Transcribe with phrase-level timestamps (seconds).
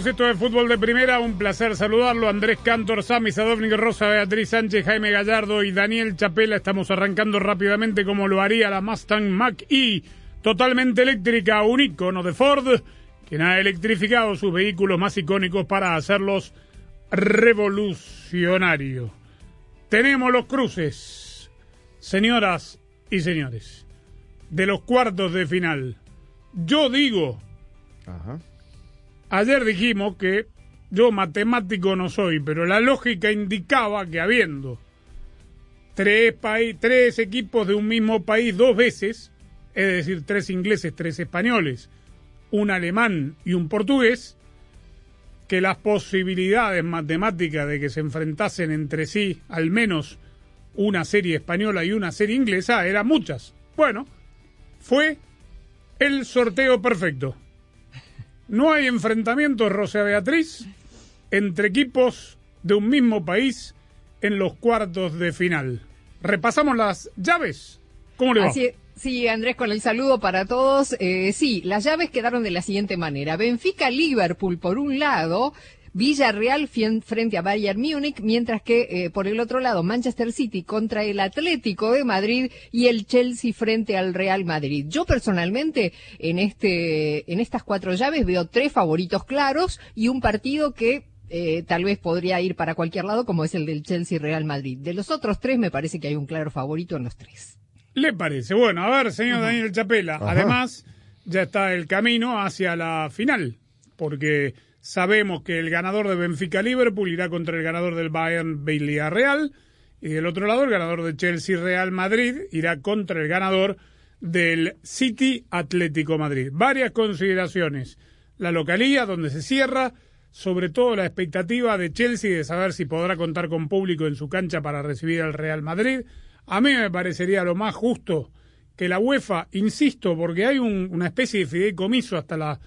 [0.00, 2.28] Bienvenidos, esto es Fútbol de Primera, un placer saludarlo.
[2.28, 6.56] Andrés Cantor, Sami Sadovnik, Rosa, Beatriz Sánchez, Jaime Gallardo y Daniel Chapela.
[6.56, 10.02] Estamos arrancando rápidamente como lo haría la Mustang Mach-E,
[10.42, 12.82] totalmente eléctrica, un icono de Ford,
[13.28, 16.54] quien ha electrificado sus vehículos más icónicos para hacerlos
[17.10, 19.10] revolucionarios.
[19.88, 21.50] Tenemos los cruces,
[21.98, 22.78] señoras
[23.10, 23.86] y señores,
[24.50, 25.96] de los cuartos de final.
[26.54, 27.38] Yo digo...
[28.06, 28.38] Ajá.
[29.30, 30.48] Ayer dijimos que
[30.90, 34.78] yo matemático no soy, pero la lógica indicaba que habiendo
[35.94, 36.34] tres,
[36.80, 39.30] tres equipos de un mismo país dos veces,
[39.74, 41.88] es decir, tres ingleses, tres españoles,
[42.50, 44.36] un alemán y un portugués,
[45.46, 50.18] que las posibilidades matemáticas de que se enfrentasen entre sí al menos
[50.74, 53.54] una serie española y una serie inglesa eran muchas.
[53.76, 54.06] Bueno,
[54.80, 55.18] fue
[55.98, 57.36] el sorteo perfecto.
[58.50, 60.66] No hay enfrentamientos, Rosa Beatriz,
[61.30, 63.76] entre equipos de un mismo país
[64.22, 65.82] en los cuartos de final.
[66.20, 67.78] Repasamos las llaves.
[68.16, 68.46] ¿Cómo le va?
[68.48, 70.96] Así, sí, Andrés, con el saludo para todos.
[70.98, 73.36] Eh, sí, las llaves quedaron de la siguiente manera.
[73.36, 75.54] Benfica-Liverpool por un lado,
[75.92, 80.62] Villarreal fien- frente a Bayern Múnich, mientras que eh, por el otro lado Manchester City
[80.62, 84.86] contra el Atlético de Madrid y el Chelsea frente al Real Madrid.
[84.88, 90.74] Yo personalmente en este en estas cuatro llaves veo tres favoritos claros y un partido
[90.74, 94.78] que eh, tal vez podría ir para cualquier lado, como es el del Chelsea-Real Madrid.
[94.78, 97.56] De los otros tres, me parece que hay un claro favorito en los tres.
[97.94, 98.54] ¿Le parece?
[98.54, 100.16] Bueno, a ver, señor Daniel Chapela.
[100.16, 100.30] Ajá.
[100.32, 100.84] Además,
[101.24, 103.58] ya está el camino hacia la final,
[103.96, 109.52] porque sabemos que el ganador de Benfica-Liverpool irá contra el ganador del Bayern Villarreal
[110.00, 113.76] y del otro lado el ganador de Chelsea-Real Madrid irá contra el ganador
[114.20, 116.50] del City Atlético Madrid.
[116.52, 117.98] Varias consideraciones.
[118.38, 119.92] La localía donde se cierra,
[120.30, 124.28] sobre todo la expectativa de Chelsea de saber si podrá contar con público en su
[124.28, 126.00] cancha para recibir al Real Madrid.
[126.46, 128.30] A mí me parecería lo más justo
[128.76, 132.58] que la UEFA, insisto, porque hay un- una especie de fideicomiso hasta la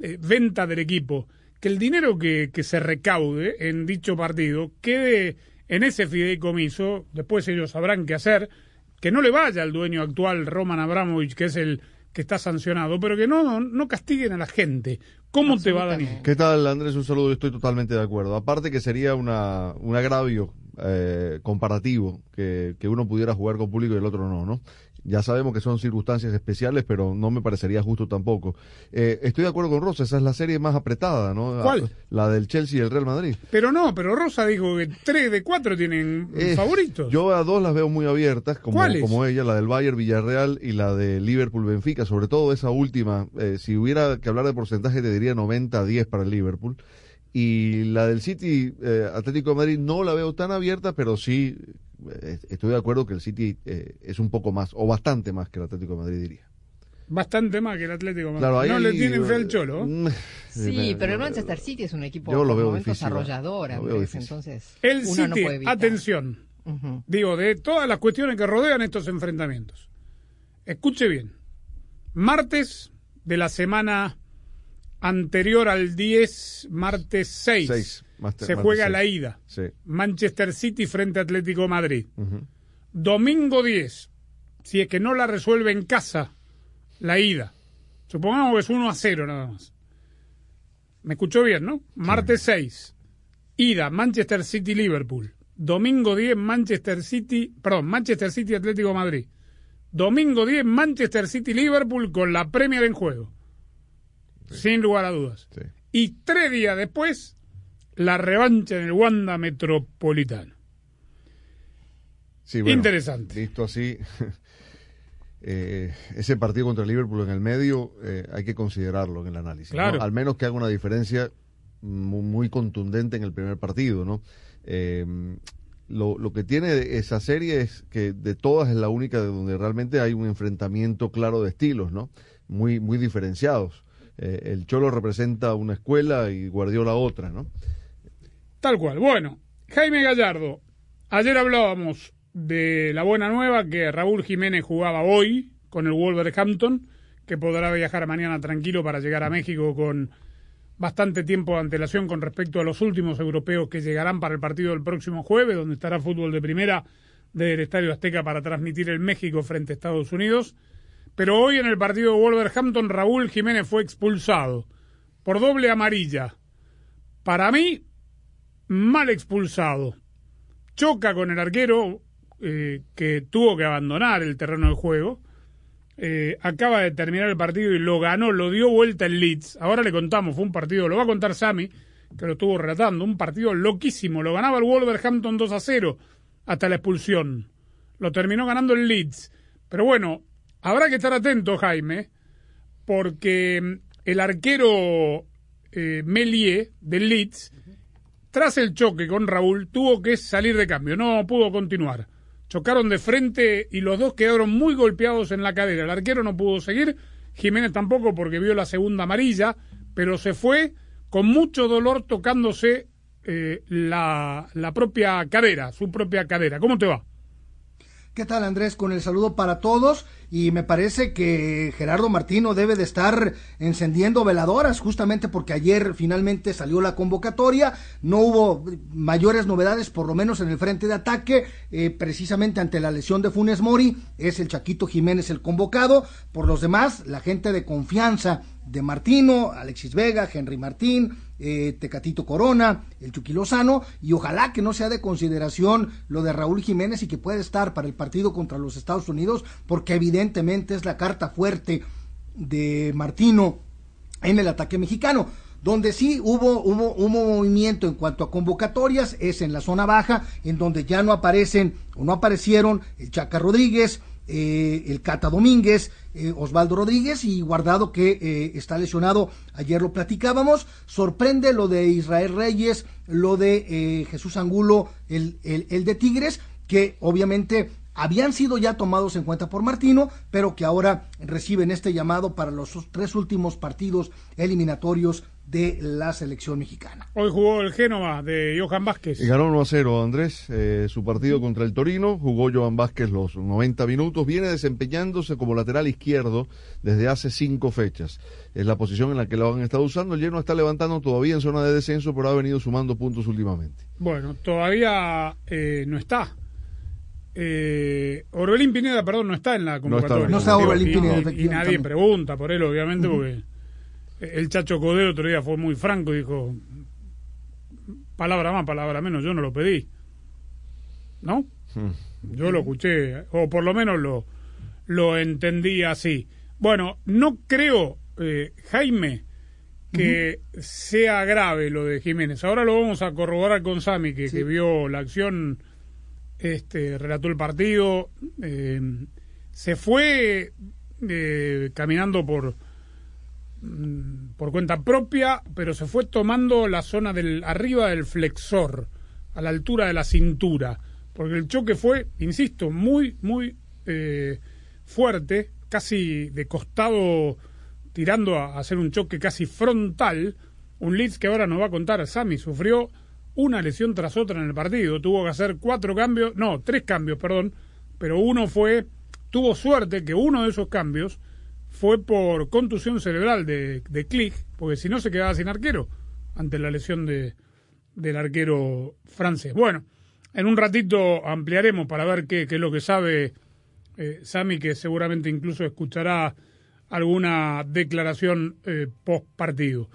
[0.00, 1.28] eh, venta del equipo,
[1.60, 5.36] que el dinero que, que se recaude en dicho partido quede
[5.68, 8.48] en ese fideicomiso, después ellos sabrán qué hacer,
[9.00, 11.82] que no le vaya al dueño actual, Roman Abramovich, que es el
[12.12, 14.98] que está sancionado, pero que no, no castiguen a la gente.
[15.30, 16.20] ¿Cómo te va, Daniel?
[16.24, 16.96] ¿Qué tal, Andrés?
[16.96, 18.34] Un saludo, estoy totalmente de acuerdo.
[18.34, 23.94] Aparte que sería una, un agravio eh, comparativo que, que uno pudiera jugar con público
[23.94, 24.60] y el otro no, ¿no?
[25.04, 28.56] Ya sabemos que son circunstancias especiales, pero no me parecería justo tampoco.
[28.92, 31.60] Eh, estoy de acuerdo con Rosa, esa es la serie más apretada, ¿no?
[31.62, 31.88] ¿Cuál?
[32.10, 33.34] La del Chelsea y el Real Madrid.
[33.50, 37.10] Pero no, pero Rosa dijo que tres de cuatro tienen Eh, favoritos.
[37.10, 40.72] Yo a dos las veo muy abiertas, como, como ella, la del Bayern Villarreal y
[40.72, 43.28] la de Liverpool Benfica, sobre todo esa última.
[43.38, 46.76] eh, si hubiera que hablar de porcentaje, te diría 90-10 para el Liverpool.
[47.32, 51.56] Y la del City eh, Atlético de Madrid no la veo tan abierta, pero sí
[52.22, 55.48] eh, estoy de acuerdo que el City eh, es un poco más, o bastante más
[55.48, 56.48] que el Atlético de Madrid, diría.
[57.10, 58.26] Bastante más que el Atlético.
[58.28, 58.38] de Madrid.
[58.40, 59.86] Claro, ahí- no le tienen fe al cholo.
[60.50, 63.70] Sí, me- pero el Manchester City es un equipo Yo lo veo momentos difícil, arrollador,
[63.70, 64.20] lo veo Andrés, difícil.
[64.22, 65.74] entonces El uno no City, puede evitar.
[65.76, 66.38] atención,
[67.06, 69.88] digo, de todas las cuestiones que rodean estos enfrentamientos.
[70.66, 71.32] Escuche bien.
[72.14, 72.90] Martes
[73.24, 74.16] de la semana
[75.00, 79.38] anterior al 10, martes 6, Seis, más te- se martes juega la ida.
[79.46, 79.62] Sí.
[79.84, 82.06] Manchester City frente a Atlético de Madrid.
[82.16, 82.46] ujú.
[82.92, 84.10] Domingo 10,
[84.64, 86.34] si es que no la resuelve en casa,
[87.00, 87.52] la ida.
[88.08, 89.72] Supongamos que es 1 a 0 nada más.
[91.02, 91.82] Me escuchó bien, ¿no?
[91.94, 92.94] Martes 6,
[93.56, 95.34] ida, Manchester City Liverpool.
[95.54, 99.26] Domingo 10, Manchester City, perdón, Manchester City Atlético de Madrid.
[99.92, 103.32] Domingo 10, Manchester City Liverpool con la Premier en juego.
[104.50, 105.48] Sin lugar a dudas.
[105.50, 105.62] Sí.
[105.92, 107.36] Y tres días después,
[107.96, 110.54] la revancha en el Wanda Metropolitano.
[112.44, 113.40] Sí, bueno, Interesante.
[113.40, 113.98] Visto así,
[115.42, 119.78] eh, ese partido contra Liverpool en el medio eh, hay que considerarlo en el análisis.
[119.78, 121.30] Al menos que haga una diferencia
[121.82, 124.22] muy, muy contundente en el primer partido, ¿no?
[124.64, 125.04] Eh,
[125.88, 129.56] lo, lo que tiene esa serie es que de todas es la única de donde
[129.56, 132.10] realmente hay un enfrentamiento claro de estilos, ¿no?
[132.46, 133.84] Muy, muy diferenciados.
[134.18, 137.46] Eh, el Cholo representa una escuela y Guardiola otra, ¿no?
[138.60, 138.98] Tal cual.
[138.98, 139.38] Bueno,
[139.68, 140.60] Jaime Gallardo,
[141.08, 146.88] ayer hablábamos de la buena nueva que Raúl Jiménez jugaba hoy con el Wolverhampton,
[147.26, 150.10] que podrá viajar mañana tranquilo para llegar a México con
[150.78, 154.70] bastante tiempo de antelación con respecto a los últimos europeos que llegarán para el partido
[154.70, 156.84] del próximo jueves, donde estará fútbol de primera
[157.32, 160.54] del Estadio Azteca para transmitir el México frente a Estados Unidos.
[161.18, 164.68] Pero hoy en el partido de Wolverhampton, Raúl Jiménez fue expulsado
[165.24, 166.36] por doble amarilla.
[167.24, 167.82] Para mí,
[168.68, 169.96] mal expulsado.
[170.76, 172.02] Choca con el arquero
[172.40, 175.20] eh, que tuvo que abandonar el terreno de juego.
[175.96, 179.58] Eh, acaba de terminar el partido y lo ganó, lo dio vuelta el Leeds.
[179.60, 181.68] Ahora le contamos, fue un partido, lo va a contar Sammy,
[182.16, 184.22] que lo estuvo relatando, un partido loquísimo.
[184.22, 185.98] Lo ganaba el Wolverhampton 2 a 0
[186.46, 187.48] hasta la expulsión.
[187.98, 189.32] Lo terminó ganando el Leeds.
[189.68, 190.22] Pero bueno,
[190.60, 192.10] habrá que estar atento, Jaime,
[192.84, 195.26] porque mm, el arquero
[195.72, 197.52] eh, Melie del Leeds,
[198.30, 202.08] tras el choque con Raúl, tuvo que salir de cambio, no pudo continuar.
[202.48, 205.84] Chocaron de frente y los dos quedaron muy golpeados en la cadera.
[205.84, 206.96] El arquero no pudo seguir,
[207.34, 209.56] Jiménez tampoco porque vio la segunda amarilla,
[209.94, 210.72] pero se fue
[211.10, 212.88] con mucho dolor tocándose
[213.24, 216.58] eh, la, la propia cadera, su propia cadera.
[216.58, 217.04] ¿Cómo te va?
[218.14, 218.74] ¿Qué tal Andrés?
[218.74, 224.24] Con el saludo para todos y me parece que Gerardo Martino debe de estar encendiendo
[224.24, 230.40] veladoras justamente porque ayer finalmente salió la convocatoria, no hubo mayores novedades por lo menos
[230.40, 234.48] en el frente de ataque, eh, precisamente ante la lesión de Funes Mori, es el
[234.48, 240.28] Chaquito Jiménez el convocado, por los demás la gente de confianza de Martino, Alexis Vega,
[240.30, 245.90] Henry Martín, eh, Tecatito Corona, el Chucky Lozano, y ojalá que no sea de consideración
[246.08, 249.44] lo de Raúl Jiménez y que puede estar para el partido contra los Estados Unidos,
[249.66, 251.82] porque evidentemente es la carta fuerte
[252.34, 253.58] de Martino
[254.22, 255.28] en el ataque mexicano.
[255.62, 260.56] Donde sí hubo, hubo, movimiento en cuanto a convocatorias es en la zona baja, en
[260.56, 266.32] donde ya no aparecen o no aparecieron el Chaca Rodríguez, eh, el Cata Domínguez, eh,
[266.36, 269.30] Osvaldo Rodríguez y Guardado que eh, está lesionado.
[269.54, 270.66] Ayer lo platicábamos.
[270.86, 276.96] Sorprende lo de Israel Reyes, lo de Jesús Angulo, el, el, el de Tigres, que
[277.00, 282.34] obviamente habían sido ya tomados en cuenta por Martino, pero que ahora reciben este llamado
[282.34, 287.08] para los tres últimos partidos eliminatorios de la selección mexicana.
[287.14, 289.18] Hoy jugó el Génova de Johan Vázquez.
[289.18, 290.44] Y ganó 1 a 0, Andrés.
[290.50, 292.18] Eh, su partido contra el Torino.
[292.18, 294.26] Jugó Joan Vázquez los 90 minutos.
[294.26, 296.48] Viene desempeñándose como lateral izquierdo
[296.82, 298.20] desde hace cinco fechas.
[298.54, 300.14] Es la posición en la que lo han estado usando.
[300.14, 303.84] El Lleno está levantando todavía en zona de descenso, pero ha venido sumando puntos últimamente.
[303.98, 306.36] Bueno, todavía eh, no está.
[307.40, 310.26] Eh, Orbelín Pineda, perdón, no está en la convocatoria.
[310.28, 313.42] No está Orbelín Y- Pineda, y- nadie pregunta por él, obviamente, porque
[314.20, 316.52] el Chacho Codero otro día fue muy franco y dijo:
[318.16, 319.86] palabra más, palabra menos, yo no lo pedí.
[321.22, 321.46] ¿No?
[322.22, 324.24] Yo lo escuché, o por lo menos lo,
[324.86, 326.26] lo entendí así.
[326.58, 329.22] Bueno, no creo, eh, Jaime,
[329.92, 332.42] que sea grave lo de Jiménez.
[332.42, 335.62] Ahora lo vamos a corroborar con Sami, que, que vio la acción,
[336.38, 338.10] este, relató el partido,
[338.42, 338.80] eh,
[339.50, 340.52] se fue
[341.08, 342.54] eh, caminando por
[343.60, 348.88] mm, por cuenta propia, pero se fue tomando la zona del arriba del flexor,
[349.34, 350.78] a la altura de la cintura,
[351.12, 354.38] porque el choque fue, insisto, muy, muy eh,
[354.84, 357.36] fuerte, casi de costado,
[357.92, 360.36] tirando a hacer un choque casi frontal.
[360.78, 362.90] Un Leeds que ahora nos va a contar, Sami sufrió
[363.38, 367.18] una lesión tras otra en el partido, tuvo que hacer cuatro cambios, no, tres cambios,
[367.18, 367.54] perdón,
[367.96, 368.86] pero uno fue,
[369.30, 371.20] tuvo suerte que uno de esos cambios
[371.68, 375.88] fue por contusión cerebral de, de Click, porque si no se quedaba sin arquero
[376.34, 377.36] ante la lesión de,
[377.94, 379.54] del arquero francés.
[379.54, 379.84] Bueno,
[380.34, 383.34] en un ratito ampliaremos para ver qué, qué es lo que sabe
[383.98, 386.34] eh, Sami, que seguramente incluso escuchará
[386.88, 389.88] alguna declaración eh, post partido.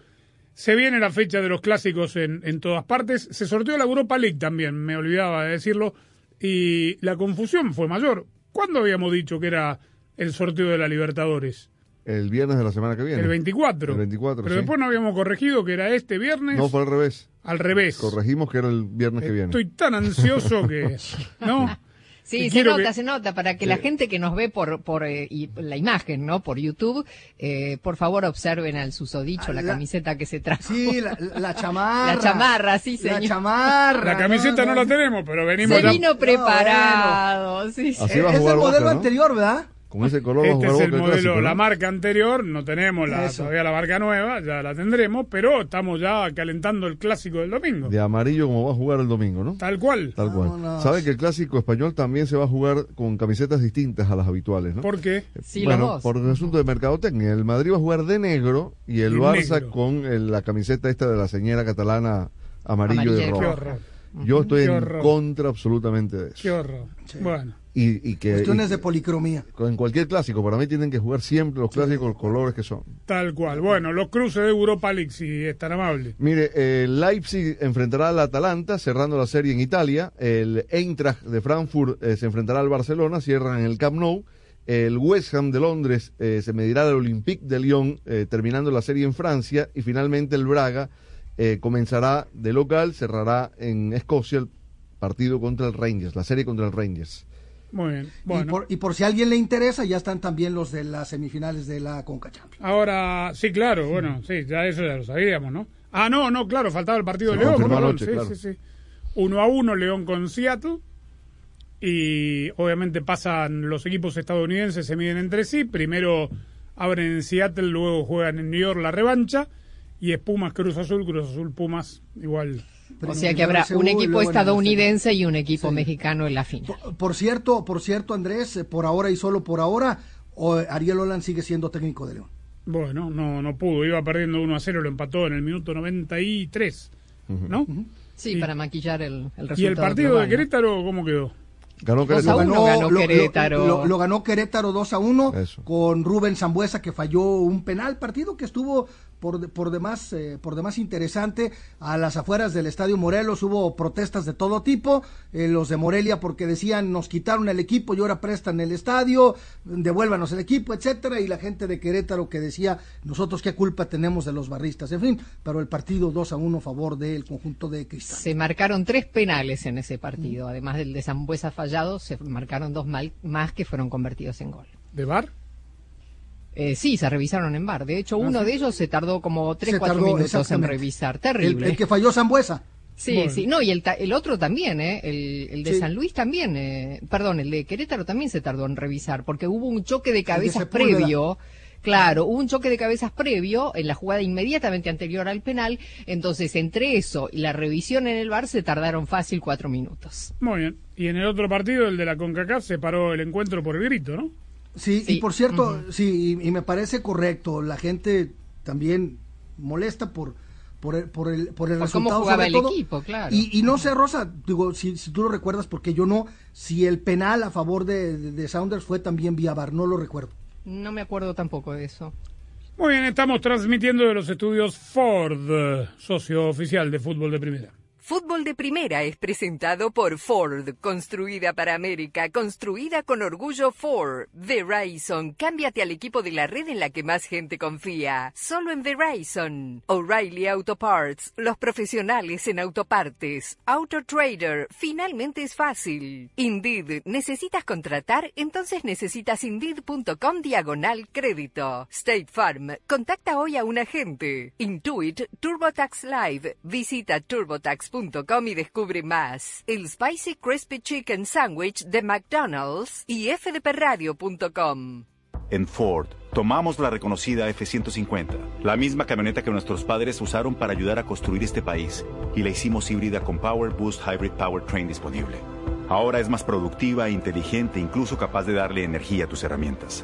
[0.54, 3.28] Se viene la fecha de los clásicos en, en todas partes.
[3.32, 5.94] Se sorteó la Europa League también, me olvidaba de decirlo,
[6.40, 8.28] y la confusión fue mayor.
[8.52, 9.80] ¿Cuándo habíamos dicho que era
[10.18, 11.70] el sorteo de la Libertadores?
[12.06, 13.22] El viernes de la semana que viene.
[13.22, 13.94] El 24.
[13.94, 14.60] El 24, Pero sí.
[14.60, 16.58] después no habíamos corregido que era este viernes.
[16.58, 17.30] No, fue al revés.
[17.44, 17.98] al revés.
[17.98, 19.46] Corregimos que era el viernes que viene.
[19.46, 20.98] Estoy tan ansioso que.
[21.40, 21.78] ¿No?
[22.25, 25.03] Sí, se nota, que- se nota, para que la gente que nos ve por, por
[25.06, 26.39] eh, y la imagen, ¿no?
[26.42, 27.06] Por YouTube,
[27.38, 30.63] eh, por favor observen al susodicho la, Ah, la- camiseta que se trajo.
[30.63, 32.15] Sí, la, la chamarra.
[32.15, 33.27] La chamarra, sí, La señor.
[33.30, 34.03] chamarra.
[34.13, 35.92] La camiseta no, la tenemos, pero venimos Se ya.
[35.92, 38.03] vino preparado, sí, sí.
[38.03, 38.89] Así va a es el modelo Boca, ¿no?
[38.89, 39.65] anterior, ¿verdad?
[39.94, 41.42] Con ese color va a Este es el modelo, clásico, ¿no?
[41.42, 43.44] la marca anterior, no tenemos la, Eso.
[43.44, 47.90] todavía la marca nueva, ya la tendremos, pero estamos ya calentando el clásico del domingo.
[47.90, 49.54] De amarillo como va a jugar el domingo, ¿no?
[49.56, 50.14] Tal cual.
[50.16, 50.50] Tal cual.
[50.50, 50.82] Vámonos.
[50.82, 54.28] Sabe que el clásico español también se va a jugar con camisetas distintas a las
[54.28, 54.82] habituales, ¿no?
[54.82, 55.26] ¿Por qué?
[55.44, 57.32] Sí, bueno, por el asunto de mercadotecnia.
[57.32, 59.70] El Madrid va a jugar de negro y el De Barça negro.
[59.70, 62.30] con el- la camiseta esta de la señora catalana
[62.66, 63.40] amarillo y Amarilla y rojo.
[63.42, 63.80] Qué horror.
[64.26, 66.60] Yo estoy Qué en contra absolutamente de Qué eso.
[66.60, 66.86] horror.
[67.22, 69.46] Bueno, Y, y que Cuestiones y- de policromía.
[69.60, 72.84] en cualquier clásico, para mí tienen que jugar siempre los clásicos los colores que son.
[73.06, 73.62] tal cual.
[73.62, 76.13] Bueno, los cruces de Europa League, si es tan amable.
[76.20, 80.13] Mire, el Leipzig enfrentará al Atalanta, cerrando la serie en Italia.
[80.20, 84.24] El Eintracht de Frankfurt eh, se enfrentará al Barcelona, cierran en el Camp Nou.
[84.68, 88.82] El West Ham de Londres eh, se medirá al Olympique de Lyon, eh, terminando la
[88.84, 89.70] serie en Francia.
[89.74, 90.89] Y finalmente el Braga
[91.38, 94.48] eh, comenzará de local, cerrará en Escocia el
[95.00, 97.25] partido contra el Rangers, la serie contra el Rangers.
[97.74, 98.06] Muy bien.
[98.06, 100.86] Y, Bueno, por, y por si a alguien le interesa, ya están también los de
[100.86, 102.63] las semifinales de la Conca Champions.
[102.63, 105.68] ahora, sí, claro, bueno, sí, ya eso ya lo sabíamos, ¿no?
[105.92, 107.72] Ah, no, no, claro, faltaba el partido Se de León.
[107.74, 108.30] anoche, sí, claro.
[108.30, 108.58] sí, sí.
[109.15, 110.77] Uno a uno, León con Seattle.
[111.82, 115.65] Y obviamente pasan los equipos estadounidenses, se miden entre sí.
[115.65, 116.30] Primero
[116.75, 119.50] abren en Seattle, luego juegan en New York la revancha.
[120.00, 122.63] Y es Pumas Cruz Azul, Cruz Azul Pumas, igual.
[123.08, 126.76] O sea que habrá un equipo estadounidense y un equipo mexicano en la final.
[126.84, 130.00] Por, por cierto, por cierto, Andrés, eh, por ahora y solo por ahora,
[130.36, 132.28] o- Ariel Olan sigue siendo técnico de León.
[132.66, 136.92] Bueno, no, no pudo, iba perdiendo 1 a 0, lo empató en el minuto 93,
[137.28, 137.66] ¿no?
[138.16, 139.62] Sí, Y- para maquillar el, el resultado.
[139.62, 140.38] ¿Y el partido global, de ¿no?
[140.40, 141.32] Querétaro cómo quedó?
[141.82, 142.38] Ganó Querétaro.
[142.40, 142.64] uno.
[142.64, 143.68] ganó Querétaro.
[143.68, 145.64] Lo, lo ganó Querétaro 2 a 1 Eso.
[145.66, 148.88] con Rubén Zambuesa que falló un penal, partido que estuvo
[149.24, 153.74] por, de- por demás eh, por demás interesante a las afueras del Estadio Morelos hubo
[153.77, 155.01] protestas de todo tipo,
[155.32, 159.36] eh, los de Morelia porque decían nos quitaron el equipo y ahora prestan el estadio,
[159.63, 164.25] devuélvanos el equipo, etcétera, y la gente de Querétaro que decía nosotros qué culpa tenemos
[164.25, 167.70] de los barristas, en fin, pero el partido 2 a 1 a favor del conjunto
[167.70, 168.18] de Cristal.
[168.18, 170.50] Se marcaron tres penales en ese partido.
[170.50, 174.65] Además del de Zambuesa fallado, se marcaron dos mal- más que fueron convertidos en gol.
[174.92, 175.30] ¿De bar?
[176.56, 177.86] Eh, sí, se revisaron en bar.
[177.86, 181.18] De hecho, uno de ellos se tardó como tres, Se cuatro tardó, minutos en revisar.
[181.18, 181.70] Terrible.
[181.70, 182.64] el que falló Zambuesa.
[182.96, 183.32] Sí, Bueno.
[183.32, 183.48] sí.
[183.48, 185.02] No, y el, ta- el otro también, ¿eh?
[185.04, 185.80] El, el de Sí.
[185.80, 186.56] San Luis también.
[186.56, 190.24] eh, perdón, el de Querétaro también se tardó en revisar porque hubo un choque de
[190.24, 191.40] cabezas previo.
[191.82, 195.80] Claro, hubo un choque de cabezas previo en la jugada inmediatamente anterior al penal.
[196.06, 200.34] Entonces, entre eso y la revisión en el bar se tardaron fácil cuatro minutos.
[200.40, 200.78] Muy bien.
[200.96, 203.84] Y en el otro partido, el de la CONCACAF, se paró el encuentro por el
[203.84, 204.30] grito, ¿no?
[204.75, 205.13] Sí, Sí.
[205.18, 207.62] y por cierto, sí, y, y me parece correcto.
[207.62, 209.20] La gente también
[209.58, 210.36] molesta por
[210.80, 212.25] por el, por el, por el Por resultado.
[212.25, 212.70] sobre el todo.
[212.72, 213.34] equipo, claro.
[213.34, 216.86] Y, y no sé, Rosa, digo, si, si tú lo recuerdas, porque yo no, si
[216.86, 220.32] el penal a favor de, de, de Saunders fue también vía VAR, no lo recuerdo.
[220.65, 222.12] No me acuerdo tampoco de eso.
[222.77, 227.72] Muy bien, estamos transmitiendo de los estudios Ford, socio oficial de fútbol de primera.
[228.06, 234.28] Fútbol de Primera es presentado por Ford, construida para América, construida con orgullo Ford.
[234.34, 238.34] Verizon, cámbiate al equipo de la red en la que más gente confía.
[238.36, 239.84] Solo en Verizon.
[239.86, 243.58] O'Reilly Auto Parts, los profesionales en autopartes.
[243.66, 246.30] Auto Trader, finalmente es fácil.
[246.36, 248.34] Indeed, ¿necesitas contratar?
[248.36, 251.88] Entonces necesitas indeed.com diagonal crédito.
[251.90, 254.52] State Farm, contacta hoy a un agente.
[254.58, 257.22] Intuit TurboTax Live, visita
[258.48, 259.64] y descubre más.
[259.68, 265.06] El Spicy Crispy Chicken Sandwich de McDonald's y fdpradio.com.
[265.52, 270.98] En Ford, tomamos la reconocida F-150, la misma camioneta que nuestros padres usaron para ayudar
[270.98, 272.04] a construir este país,
[272.36, 275.38] y la hicimos híbrida con Power Boost Hybrid Powertrain disponible.
[275.88, 280.04] Ahora es más productiva, inteligente, incluso capaz de darle energía a tus herramientas.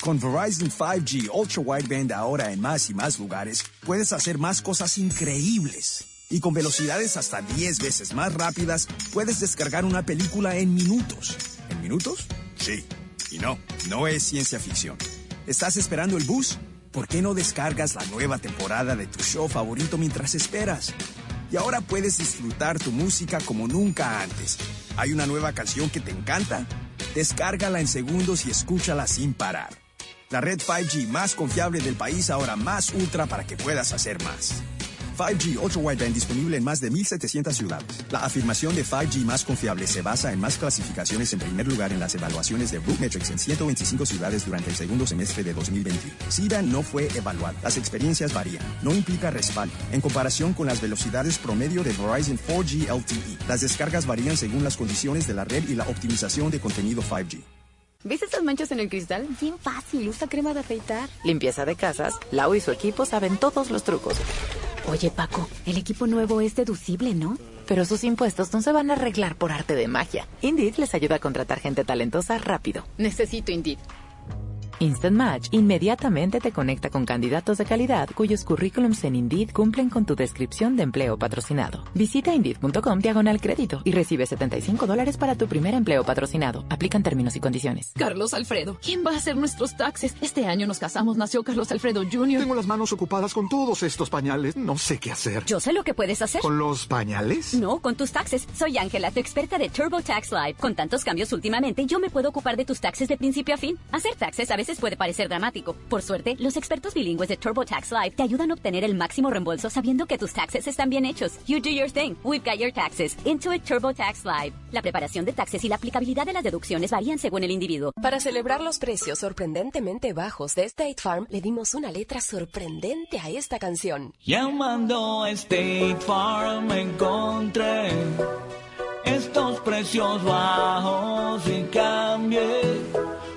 [0.00, 4.98] Con Verizon 5G Ultra Wideband ahora en más y más lugares, puedes hacer más cosas
[4.98, 6.04] increíbles.
[6.28, 11.36] Y con velocidades hasta 10 veces más rápidas, puedes descargar una película en minutos.
[11.70, 12.26] ¿En minutos?
[12.56, 12.84] Sí.
[13.30, 14.96] Y no, no es ciencia ficción.
[15.46, 16.58] ¿Estás esperando el bus?
[16.92, 20.94] ¿Por qué no descargas la nueva temporada de tu show favorito mientras esperas?
[21.52, 24.58] Y ahora puedes disfrutar tu música como nunca antes.
[24.96, 26.66] ¿Hay una nueva canción que te encanta?
[27.14, 29.85] Descárgala en segundos y escúchala sin parar.
[30.28, 34.62] La red 5G más confiable del país ahora más ultra para que puedas hacer más.
[35.16, 38.04] 5G Ultra Wideband disponible en más de 1.700 ciudades.
[38.10, 42.00] La afirmación de 5G más confiable se basa en más clasificaciones en primer lugar en
[42.00, 46.14] las evaluaciones de Metrics en 125 ciudades durante el segundo semestre de 2021.
[46.28, 47.56] SIDA no fue evaluado.
[47.62, 48.64] Las experiencias varían.
[48.82, 49.74] No implica respaldo.
[49.92, 54.76] En comparación con las velocidades promedio de Verizon 4G LTE, las descargas varían según las
[54.76, 57.55] condiciones de la red y la optimización de contenido 5G.
[58.06, 59.26] ¿Ves esas manchas en el cristal?
[59.40, 61.08] Bien fácil, usa crema de afeitar.
[61.24, 64.14] Limpieza de casas, Lau y su equipo saben todos los trucos.
[64.88, 67.36] Oye, Paco, el equipo nuevo es deducible, ¿no?
[67.66, 70.28] Pero sus impuestos no se van a arreglar por arte de magia.
[70.40, 72.84] Indeed les ayuda a contratar gente talentosa rápido.
[72.96, 73.78] Necesito Indeed.
[74.78, 80.04] Instant Match inmediatamente te conecta con candidatos de calidad cuyos currículums en Indeed cumplen con
[80.04, 81.82] tu descripción de empleo patrocinado.
[81.94, 86.64] Visita Indeed.com diagonal crédito y recibe 75 dólares para tu primer empleo patrocinado.
[86.68, 87.92] Aplican términos y condiciones.
[87.96, 90.14] Carlos Alfredo, ¿quién va a hacer nuestros taxes?
[90.20, 92.40] Este año nos casamos, nació Carlos Alfredo Jr.
[92.40, 94.56] Tengo las manos ocupadas con todos estos pañales.
[94.56, 95.44] No sé qué hacer.
[95.46, 96.42] Yo sé lo que puedes hacer.
[96.42, 97.54] ¿Con los pañales?
[97.54, 98.46] No, con tus taxes.
[98.54, 100.54] Soy Ángela, tu experta de TurboTax Live.
[100.54, 103.78] Con tantos cambios últimamente, yo me puedo ocupar de tus taxes de principio a fin.
[103.90, 105.76] Hacer taxes a veces puede parecer dramático.
[105.88, 109.70] Por suerte, los expertos bilingües de TurboTax Live te ayudan a obtener el máximo reembolso
[109.70, 111.38] sabiendo que tus taxes están bien hechos.
[111.46, 112.16] You do your thing.
[112.24, 113.16] We've got your taxes.
[113.24, 114.52] Intuit TurboTax Live.
[114.72, 117.92] La preparación de taxes y la aplicabilidad de las deducciones varían según el individuo.
[118.02, 123.30] Para celebrar los precios sorprendentemente bajos de State Farm, le dimos una letra sorprendente a
[123.30, 124.12] esta canción.
[124.24, 127.90] Llamando a State Farm encontré
[129.04, 132.85] estos precios bajos y cambié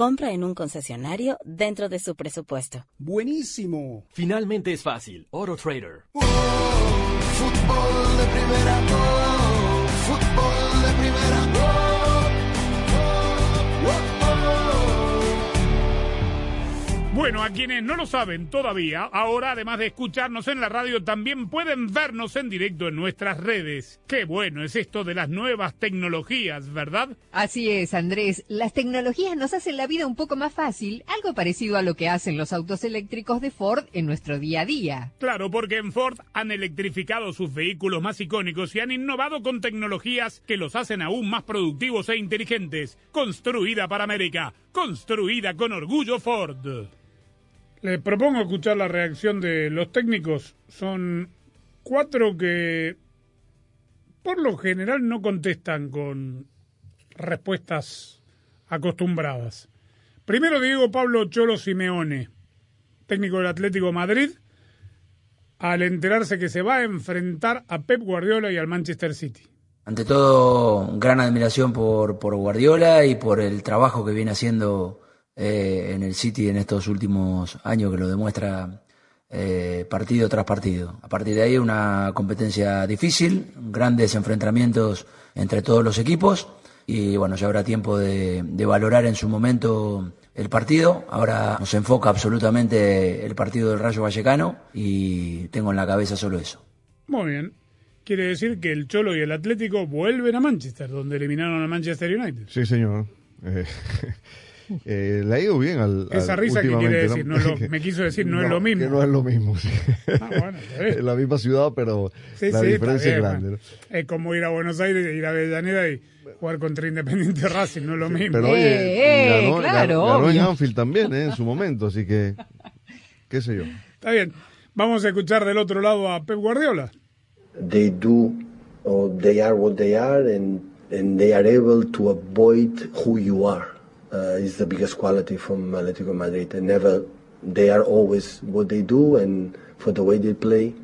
[0.00, 2.86] compra en un concesionario dentro de su presupuesto.
[2.96, 4.06] Buenísimo.
[4.14, 5.28] Finalmente es fácil.
[5.30, 6.04] AutoTrader.
[7.34, 10.49] fútbol de primera, oh, fútbol
[17.20, 21.50] Bueno, a quienes no lo saben todavía, ahora además de escucharnos en la radio, también
[21.50, 24.00] pueden vernos en directo en nuestras redes.
[24.06, 27.18] Qué bueno es esto de las nuevas tecnologías, ¿verdad?
[27.30, 28.46] Así es, Andrés.
[28.48, 32.08] Las tecnologías nos hacen la vida un poco más fácil, algo parecido a lo que
[32.08, 35.12] hacen los autos eléctricos de Ford en nuestro día a día.
[35.18, 40.42] Claro, porque en Ford han electrificado sus vehículos más icónicos y han innovado con tecnologías
[40.46, 42.96] que los hacen aún más productivos e inteligentes.
[43.12, 46.88] Construida para América, construida con orgullo Ford.
[47.82, 50.54] Les propongo escuchar la reacción de los técnicos.
[50.68, 51.30] Son
[51.82, 52.96] cuatro que
[54.22, 56.46] por lo general no contestan con
[57.10, 58.22] respuestas
[58.68, 59.68] acostumbradas.
[60.26, 62.28] Primero Diego Pablo Cholo Simeone,
[63.06, 64.30] técnico del Atlético Madrid,
[65.58, 69.42] al enterarse que se va a enfrentar a Pep Guardiola y al Manchester City.
[69.86, 75.00] Ante todo, gran admiración por, por Guardiola y por el trabajo que viene haciendo
[75.42, 78.82] eh, en el City en estos últimos años que lo demuestra
[79.30, 80.98] eh, partido tras partido.
[81.00, 86.46] A partir de ahí una competencia difícil, grandes enfrentamientos entre todos los equipos
[86.86, 91.06] y bueno, ya habrá tiempo de, de valorar en su momento el partido.
[91.08, 96.38] Ahora nos enfoca absolutamente el partido del Rayo Vallecano y tengo en la cabeza solo
[96.38, 96.62] eso.
[97.06, 97.54] Muy bien.
[98.04, 102.14] Quiere decir que el Cholo y el Atlético vuelven a Manchester, donde eliminaron a Manchester
[102.14, 102.46] United.
[102.48, 103.06] Sí, señor.
[103.42, 103.64] Eh,
[104.84, 106.08] eh, le ha ido bien al.
[106.12, 108.60] Esa al- risa que quiere decir, no es lo- me quiso decir, no es lo
[108.60, 108.82] mismo.
[108.84, 109.68] Que no es lo mismo, sí.
[110.20, 110.98] Ah, bueno, está bien.
[110.98, 113.50] en la misma ciudad, pero Sí, la sí, diferencia bien, es grande.
[113.52, 113.58] ¿no?
[113.98, 116.00] Es como ir a Buenos Aires, ir a Avellaneda y
[116.38, 118.32] jugar contra Independiente Racing, no es lo mismo.
[118.32, 120.38] Pero oye, Eh, ganó, claro, ganó- ganó en.
[120.40, 121.24] Anfield también, ¿eh?
[121.24, 122.34] en su momento, así que.
[123.28, 123.64] qué sé yo.
[123.94, 124.32] Está bien.
[124.74, 126.90] Vamos a escuchar del otro lado a Pep Guardiola.
[127.68, 128.32] they do
[128.84, 130.60] or they are what they are and
[130.92, 132.70] and they are able to avoid
[133.04, 133.66] who you are
[134.12, 137.04] is the biggest quality from Atletico Madrid and never
[137.42, 140.74] they are always what they do and for the way they play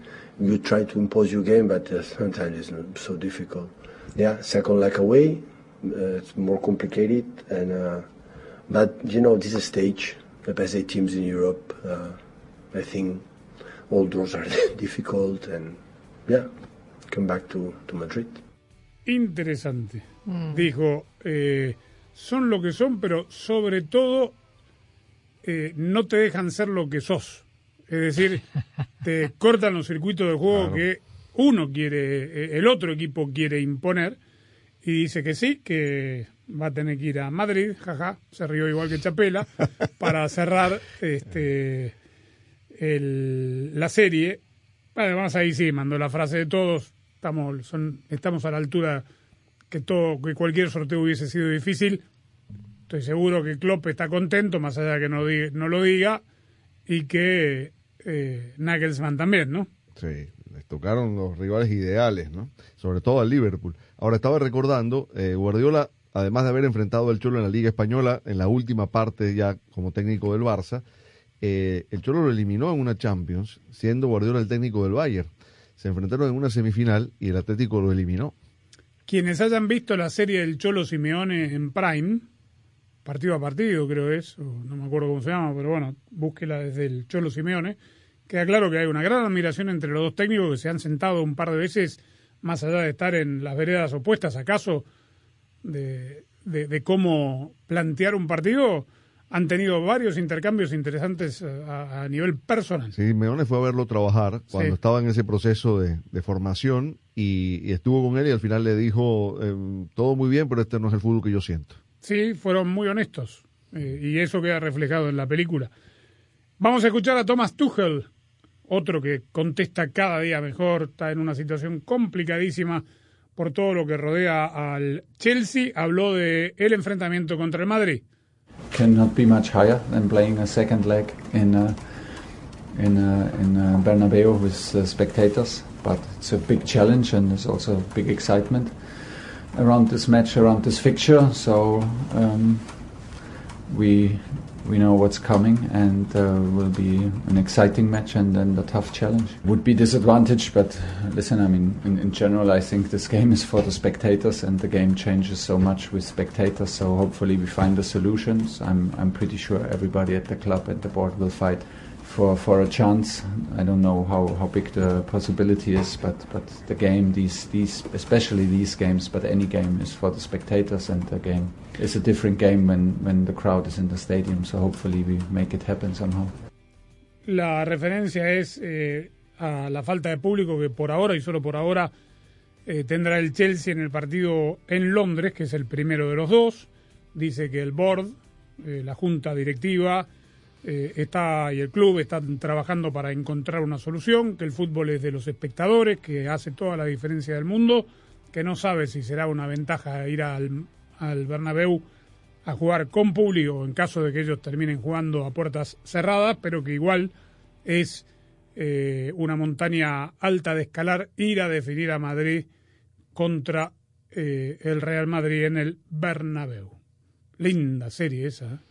[0.41, 3.69] you try to impose your game but uh, sometimes it's not so difficult
[4.17, 5.43] yeah second leg away
[5.85, 8.01] uh, it's more complicated and uh,
[8.71, 12.09] but you know this stage the best eight teams in Europe uh,
[12.75, 13.23] I think
[13.91, 14.45] all draws are
[14.77, 15.77] difficult and
[16.29, 16.47] yeah,
[17.11, 18.27] come back to, to Madrid.
[19.07, 20.03] Interesante.
[20.29, 20.55] Mm.
[20.55, 21.75] Dijo, eh,
[22.17, 24.33] son lo que son, pero sobre todo
[25.43, 27.45] eh, no te dejan ser lo que sos.
[27.89, 28.41] Es decir,
[29.05, 30.75] te cortan los circuitos de juego Claro.
[30.77, 31.01] que
[31.35, 34.17] uno quiere, eh, el otro equipo quiere imponer.
[34.83, 38.69] Y dice que sí, que va a tener que ir a Madrid, jaja, se rió
[38.69, 39.47] igual que Chapela,
[39.99, 41.93] para cerrar este
[42.79, 44.41] el- la serie.
[44.95, 49.05] Además ahí sí, mandó la frase de todos, estamos, son, estamos a la altura
[49.85, 52.03] que que cualquier sorteo hubiese sido difícil.
[52.83, 56.23] Estoy seguro que Klopp está contento, más allá de que no, diga- no lo diga,
[56.87, 57.73] y que
[58.05, 59.67] eh, Nagelsmann también, ¿no?
[59.97, 62.49] Sí, les tocaron los rivales ideales, ¿no?
[62.77, 63.75] Sobre todo al Liverpool.
[63.99, 68.23] Ahora estaba recordando, eh, Guardiola, además de haber enfrentado al Cholo en la Liga Española,
[68.25, 70.83] en la última parte ya como técnico del Barça,
[71.41, 75.29] eh, el Cholo lo eliminó en una Champions, siendo Guardiola el técnico del Bayern.
[75.75, 78.33] Se enfrentaron en una semifinal y el Atlético lo eliminó.
[79.07, 82.21] Quienes hayan visto la serie del Cholo Simeone en Prime,
[83.05, 86.59] partido a partido creo es, o no me acuerdo cómo se llama, pero bueno, búsquela
[86.59, 87.77] desde el Cholo Simeone,
[88.27, 91.23] queda claro que hay una gran admiración entre los dos técnicos que se han sentado
[91.23, 92.01] un par de veces,
[92.43, 94.85] más allá de estar en las veredas opuestas, acaso
[95.63, 98.87] de, de- de cómo plantear un partido,
[99.31, 102.93] han tenido varios intercambios interesantes a, a nivel personal.
[102.93, 104.75] Sí, Meone fue a verlo trabajar cuando Sí.
[104.75, 108.63] estaba en ese proceso de, de formación y, y estuvo con él y al final
[108.63, 111.75] le dijo, em, todo muy bien, pero este no es el fútbol que yo siento.
[112.01, 113.43] Sí, fueron muy honestos.
[113.73, 115.71] eh, y eso queda reflejado en la película.
[116.59, 118.05] Vamos a escuchar a Thomas Tuchel,
[118.69, 122.85] otro que contesta cada día mejor, está en una situación complicadísima
[123.35, 125.73] por todo lo que rodea al Chelsea.
[125.75, 128.03] Habló de el enfrentamiento contra el Madrid.
[128.73, 131.75] cannot be much higher than playing a second leg in uh,
[132.79, 134.55] in uh, in uh, Bernabeu with
[134.87, 135.63] spectators.
[135.87, 138.73] But it's a big challenge and there's also big excitement
[139.57, 141.33] around this match, around this fixture.
[141.33, 141.81] So
[142.13, 142.59] um,
[143.77, 144.19] we
[144.67, 146.97] we know what's coming and uh, will be
[147.29, 149.31] an exciting match and then a tough challenge.
[149.45, 150.77] Would be disadvantaged, but
[151.11, 154.59] listen, I mean, in, in general, I think this game is for the spectators and
[154.59, 156.71] the game changes so much with spectators.
[156.71, 158.61] So hopefully we find the solutions.
[158.61, 161.63] I'm I'm pretty sure everybody at the club and the board will fight
[162.17, 163.23] for a chance.
[163.59, 166.19] I don't know how, big the possibility is, but
[166.67, 171.03] the game, these these especially these games, but any game is for the spectators, and
[171.09, 174.45] the game is a different game when when the crowd is in the stadium.
[174.45, 176.27] So hopefully we make it happen somehow.
[177.27, 181.57] La referencia es eh, a la falta de público que por ahora y solo por
[181.57, 181.91] ahora
[182.67, 186.31] eh, tendrá el Chelsea en el partido en Londres, que es el primero de los
[186.31, 186.69] dos.
[187.15, 188.09] Dice que el board,
[188.65, 190.07] eh, la junta directiva
[190.65, 195.03] eh, está y el club están trabajando para encontrar una solución, que el fútbol es
[195.03, 197.87] de los espectadores, que hace toda la diferencia del mundo,
[198.33, 200.67] que no sabe si será una ventaja ir al,
[200.99, 201.83] al Bernabéu
[202.45, 206.63] a jugar con público en caso de que ellos terminen jugando a puertas cerradas, pero
[206.63, 207.11] que igual
[207.65, 208.07] es
[208.55, 212.47] eh, una montaña alta de escalar ir a definir a Madrid
[213.13, 213.73] contra
[214.11, 216.71] eh, el Real Madrid en el Bernabéu.
[217.39, 218.63] Linda serie esa.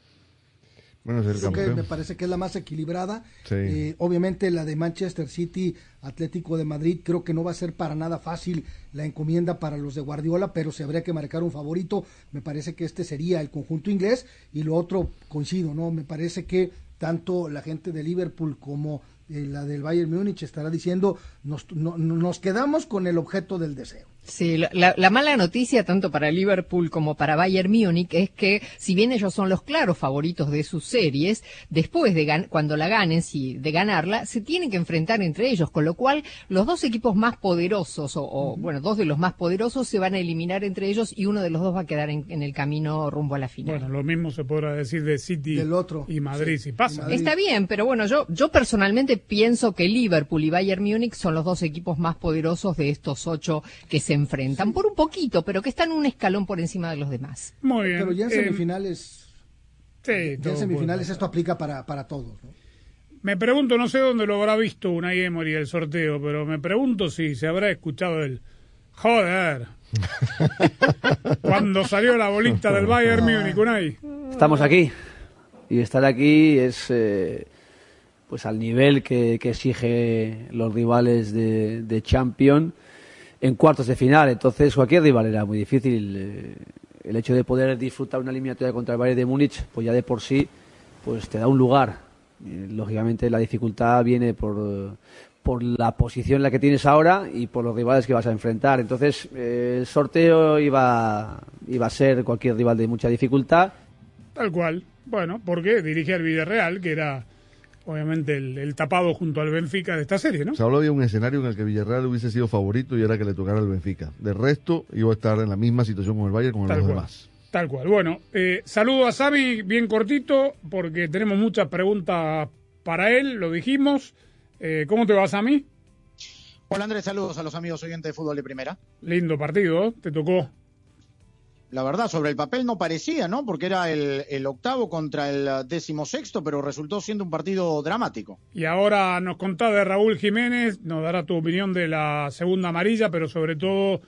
[1.06, 3.24] Bueno, es el Creo que me parece que es la más equilibrada.
[3.46, 3.56] Sí.
[3.56, 7.74] Eh, obviamente la de Manchester City, Atlético de Madrid, creo que no va a ser
[7.74, 11.52] para nada fácil la encomienda para los de Guardiola, pero si habría que marcar un
[11.52, 15.92] favorito, me parece que este sería el conjunto inglés y lo otro coincido, ¿no?
[15.92, 20.70] Me parece que tanto la gente de Liverpool como eh, la del Bayern Múnich estará
[20.70, 24.08] diciendo nos, no- no- nos quedamos con el objeto del deseo.
[24.26, 28.62] Sí, la, la- la mala noticia tanto para Liverpool como para Bayern Múnich es que
[28.78, 32.88] si bien ellos son los claros favoritos de sus series, después de gan- cuando la
[32.88, 36.84] ganen, si de ganarla, se tienen que enfrentar entre ellos, con lo cual los dos
[36.84, 40.64] equipos más poderosos o, o, bueno, dos de los más poderosos se van a eliminar
[40.64, 43.36] entre ellos y uno de los dos va a quedar en, en el camino rumbo
[43.36, 43.78] a la final.
[43.80, 45.56] Bueno, lo mismo se podrá decir de City
[46.08, 47.12] y Madrid si pasa.
[47.14, 51.46] Está bien, pero bueno, yo, yo personalmente pienso que Liverpool y Bayern Múnich son los
[51.46, 55.70] dos equipos más poderosos de estos ocho que se enfrentan, por un poquito, pero que
[55.70, 57.54] están un escalón por encima de los demás.
[57.62, 58.00] Muy bien.
[58.00, 59.28] Pero ya en Eh, semifinales,
[60.04, 62.44] sí, ya en semifinales esto aplica para, para todos.
[62.44, 62.50] ¿no?
[63.22, 67.10] Me pregunto, no sé dónde lo habrá visto Unai Emery el sorteo, pero me pregunto
[67.10, 68.42] si se habrá escuchado el
[68.92, 69.68] joder.
[71.42, 73.98] Cuando salió la bolita del Bayern Múnich, Unai.
[74.32, 74.92] Estamos aquí.
[75.70, 77.48] Y estar aquí es eh,
[78.30, 82.74] pues al nivel que, que exige los rivales de, de Champions
[83.46, 84.30] en cuartos de final.
[84.30, 86.16] Entonces cualquier rival era muy difícil.
[86.18, 86.56] Eh,
[87.04, 90.02] el hecho de poder disfrutar una eliminatoria contra el Bayern de Múnich, pues ya de
[90.02, 90.48] por sí,
[91.04, 92.00] pues te da un lugar.
[92.44, 94.98] Eh, lógicamente la dificultad viene por,
[95.44, 98.32] por la posición en la que tienes ahora y por los rivales que vas a
[98.32, 98.80] enfrentar.
[98.80, 103.72] Entonces eh, el sorteo iba, iba a ser cualquier rival de mucha dificultad.
[104.34, 104.84] Tal cual.
[105.06, 107.24] Bueno, porque dirige al Villarreal, que era
[107.86, 110.56] obviamente el, el, tapado junto al Benfica de esta serie, ¿no?
[110.56, 113.26] Se habló de un escenario en el que Villarreal hubiese sido favorito y era que
[113.26, 114.12] le tocara al Benfica.
[114.20, 116.86] De resto, iba a estar en la misma situación con el Bayern como Tal los
[116.86, 116.96] cual.
[116.98, 117.30] demás.
[117.52, 117.88] Tal cual.
[117.88, 122.50] Bueno, eh, saludo a Sami, bien cortito, porque tenemos muchas preguntas
[122.84, 124.14] para él, lo dijimos.
[124.60, 125.66] Eh, ¿Cómo te va, Sami?
[126.68, 128.78] Hola Andrés, saludos a los amigos oyentes de fútbol de primera.
[129.02, 130.50] Lindo partido, te tocó.
[131.76, 133.46] La verdad, sobre el papel no parecía, ¿no?
[133.46, 138.40] Porque era el, octavo contra el décimo sexto, pero resultó siendo un partido dramático.
[138.54, 143.12] Y ahora nos contás de Raúl Jiménez, nos dará tu opinión de la segunda amarilla,
[143.12, 144.00] pero sobre todo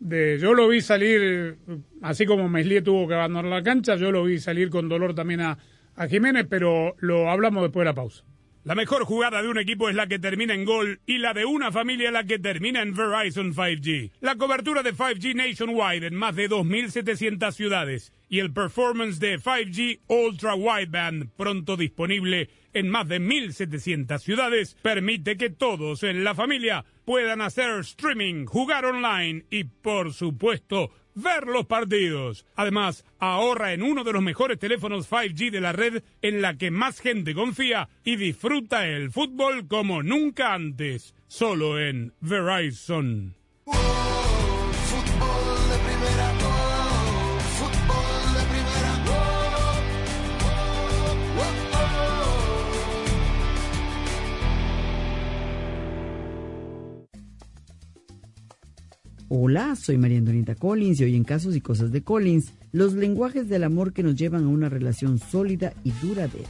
[0.00, 1.56] de yo lo vi salir,
[2.02, 5.40] así como Meslier tuvo que abandonar la cancha, yo lo vi salir con dolor también
[5.40, 5.56] a
[6.10, 8.22] Jiménez, pero lo hablamos después de la pausa.
[8.64, 11.44] La mejor jugada de un equipo es la que termina en gol y la de
[11.44, 14.12] una familia la que termina en Verizon 5G.
[14.20, 20.00] La cobertura de 5G nationwide en más de 2.700 ciudades y el performance de 5G
[20.06, 26.86] Ultra Wideband pronto disponible en más de 1.700 ciudades permite que todos en la familia
[27.04, 32.46] puedan hacer streaming, jugar online y por supuesto ver los partidos.
[32.56, 36.70] Además, ahorra en uno de los mejores teléfonos 5G de la red en la que
[36.70, 41.14] más gente confía y disfruta el fútbol como nunca antes.
[41.28, 43.34] Solo en Verizon.
[59.36, 63.48] Hola, soy María Antonieta Collins y hoy en Casos y Cosas de Collins, los lenguajes
[63.48, 66.48] del amor que nos llevan a una relación sólida y duradera.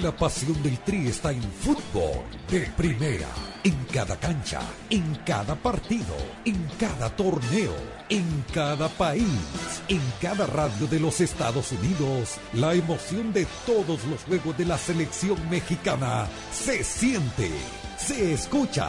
[0.00, 3.26] La pasión del Tri está en fútbol de primera,
[3.64, 7.74] en cada cancha, en cada partido, en cada torneo,
[8.08, 8.24] en
[8.54, 12.36] cada país, en cada radio de los Estados Unidos.
[12.52, 17.50] La emoción de todos los juegos de la selección mexicana se siente,
[17.98, 18.88] se escucha,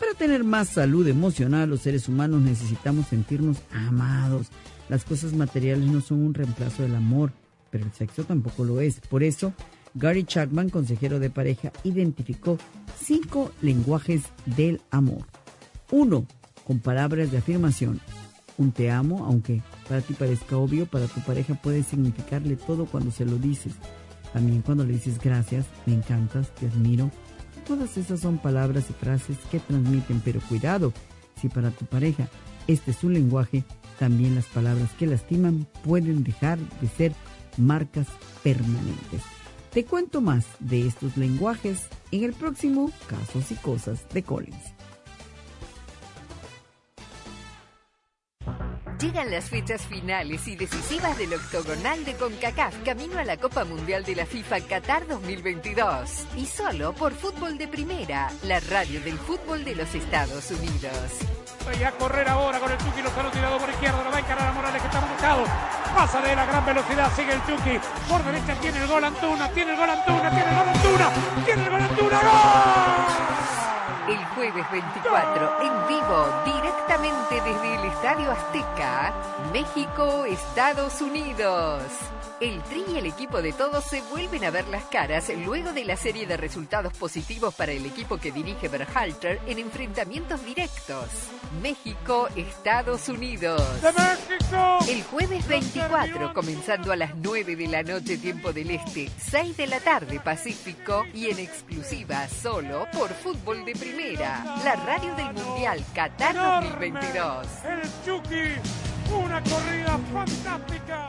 [0.00, 4.46] Para tener más salud emocional, los seres humanos necesitamos sentirnos amados.
[4.88, 7.32] Las cosas materiales no son un reemplazo del amor,
[7.70, 8.98] pero el sexo tampoco lo es.
[9.00, 9.52] Por eso,
[9.92, 12.56] Gary Chapman, consejero de pareja, identificó
[12.98, 15.26] cinco lenguajes del amor.
[15.90, 16.26] Uno,
[16.66, 18.00] con palabras de afirmación.
[18.56, 23.10] Un te amo, aunque para ti parezca obvio, para tu pareja puede significarle todo cuando
[23.10, 23.74] se lo dices.
[24.32, 27.10] También cuando le dices gracias, me encantas, te admiro,
[27.66, 30.92] Todas esas son palabras y frases que transmiten, pero cuidado,
[31.40, 32.28] si para tu pareja
[32.66, 33.64] este es un lenguaje,
[33.98, 37.12] también las palabras que lastiman pueden dejar de ser
[37.56, 38.06] marcas
[38.42, 39.22] permanentes.
[39.72, 44.79] Te cuento más de estos lenguajes en el próximo Casos y Cosas de Collins.
[49.00, 54.04] Llegan las fechas finales y decisivas del octogonal de CONCACAF camino a la Copa Mundial
[54.04, 56.26] de la FIFA Qatar 2022.
[56.36, 60.92] Y solo por Fútbol de Primera, la radio del fútbol de los Estados Unidos.
[61.78, 64.48] Y a correr ahora con el Chucky Lozano tirado por izquierda, lo va a encarar
[64.48, 65.44] a Morales que está buscado.
[65.94, 67.80] Pasa de la gran velocidad, sigue el Chucky.
[68.06, 71.10] Por derecha tiene el gol Antuna, tiene el gol Antuna, tiene el gol Antuna,
[71.46, 73.09] tiene el gol Antuna, ¡gol!
[74.10, 79.14] El jueves jueves 24, en vivo, directamente desde el Estadio Azteca,
[79.52, 81.84] México, Estados Unidos.
[82.40, 85.84] El Tri y el equipo de todos se vuelven a ver las caras luego de
[85.84, 91.04] la serie de resultados positivos para el equipo que dirige Berhalter en enfrentamientos directos.
[91.60, 93.60] México, Estados Unidos.
[94.88, 99.66] El jueves 24, comenzando a las 9 de la noche tiempo del Este, 6 de
[99.66, 105.84] la tarde Pacífico y en exclusiva solo por Fútbol de Primera, la radio del Mundial
[105.94, 107.46] Qatar 2022.
[107.64, 111.08] El Chucky, una corrida fantástica.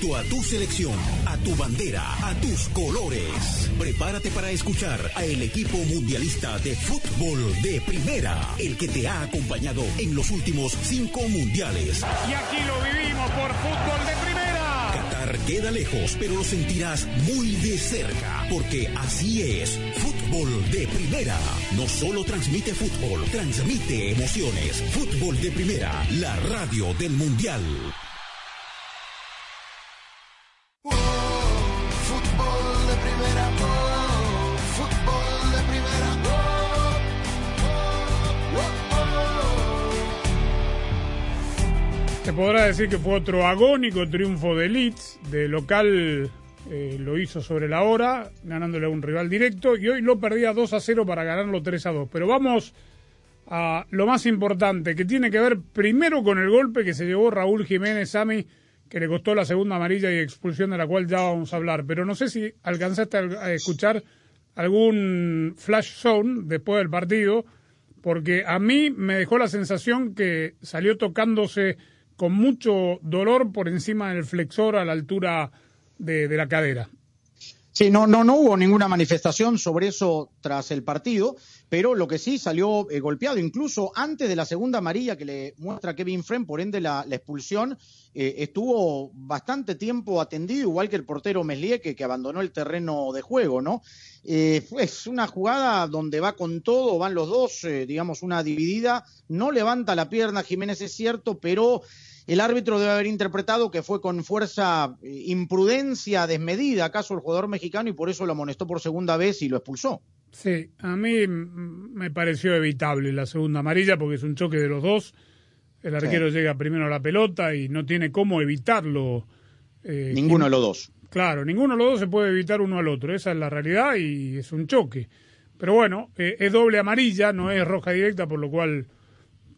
[0.00, 0.94] Junto a tu selección,
[1.26, 3.68] a tu bandera, a tus colores.
[3.78, 9.22] Prepárate para escuchar a el equipo mundialista de fútbol de primera, el que te ha
[9.22, 12.04] acompañado en los últimos cinco mundiales.
[12.28, 14.90] Y aquí lo vivimos por fútbol de primera.
[14.94, 19.80] Qatar queda lejos, pero lo sentirás muy de cerca, porque así es.
[19.96, 21.36] Fútbol de primera.
[21.76, 24.80] No solo transmite fútbol, transmite emociones.
[24.92, 27.62] Fútbol de primera, la radio del mundial.
[42.38, 46.30] Podrá decir que fue otro agónico triunfo de Leeds, de local
[46.70, 50.52] eh, lo hizo sobre la hora, ganándole a un rival directo, y hoy lo perdía
[50.52, 52.08] 2 a 0 para ganarlo 3 a 2.
[52.12, 52.74] Pero vamos
[53.48, 57.28] a lo más importante, que tiene que ver primero con el golpe que se llevó
[57.28, 58.46] Raúl Jiménez Sami,
[58.88, 61.86] que le costó la segunda amarilla y expulsión de la cual ya vamos a hablar.
[61.88, 64.04] Pero no sé si alcanzaste a a escuchar
[64.54, 67.44] algún flash zone después del partido,
[68.00, 71.78] porque a mí me dejó la sensación que salió tocándose
[72.18, 75.52] con mucho dolor por encima del flexor a la altura
[75.98, 76.88] de, de la cadera.
[77.78, 81.36] Sí, no, no, no hubo ninguna manifestación sobre eso tras el partido,
[81.68, 85.54] pero lo que sí salió eh, golpeado, incluso antes de la segunda amarilla que le
[85.58, 87.78] muestra Kevin Friend, por ende la, expulsión,
[88.14, 93.22] eh, estuvo bastante tiempo atendido, igual que el portero Meslier, que, abandonó el terreno de
[93.22, 93.80] juego, ¿no?
[94.24, 99.52] Eh, es una jugada donde va con todo, van los dos, digamos, una dividida, no
[99.52, 101.82] levanta la pierna Jiménez, es cierto, pero
[102.28, 107.48] el árbitro debe haber interpretado que fue con fuerza, eh, imprudencia desmedida, acaso el jugador
[107.48, 110.02] mexicano, y por eso lo amonestó por segunda vez y lo expulsó.
[110.30, 114.82] Sí, a mí me pareció evitable la segunda amarilla porque es un choque de los
[114.82, 115.14] dos.
[115.82, 119.26] El arquero llega primero a la pelota y no tiene cómo evitarlo.
[119.84, 120.92] eh, Ninguno de los dos.
[121.08, 123.14] Claro, ninguno de los dos se puede evitar uno al otro.
[123.14, 125.08] Esa es la realidad y es un choque.
[125.56, 128.86] Pero bueno, eh, es doble amarilla, no es roja directa, por lo cual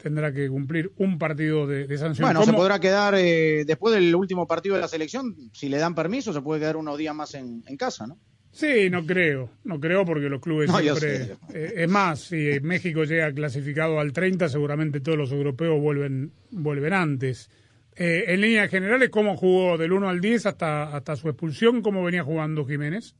[0.02, 2.26] tendrá que cumplir un partido de, de sanción.
[2.26, 5.78] Bueno, se ¿Cómo- podrá quedar eh, después del último partido de la selección, si le
[5.78, 8.18] dan permiso, se puede quedar unos días más en, en casa, ¿no?
[8.52, 11.36] Sí, no creo, no creo porque los clubes No, yo siempre...
[11.54, 16.92] eh, es más, si México llega clasificado al 30, seguramente todos los europeos vuelven, vuelven
[16.92, 17.48] antes.
[17.94, 21.80] Eh, en líneas generales, ¿cómo jugó del 1 al 10 hasta, hasta su expulsión?
[21.80, 23.14] ¿Cómo venía jugando Jiménez?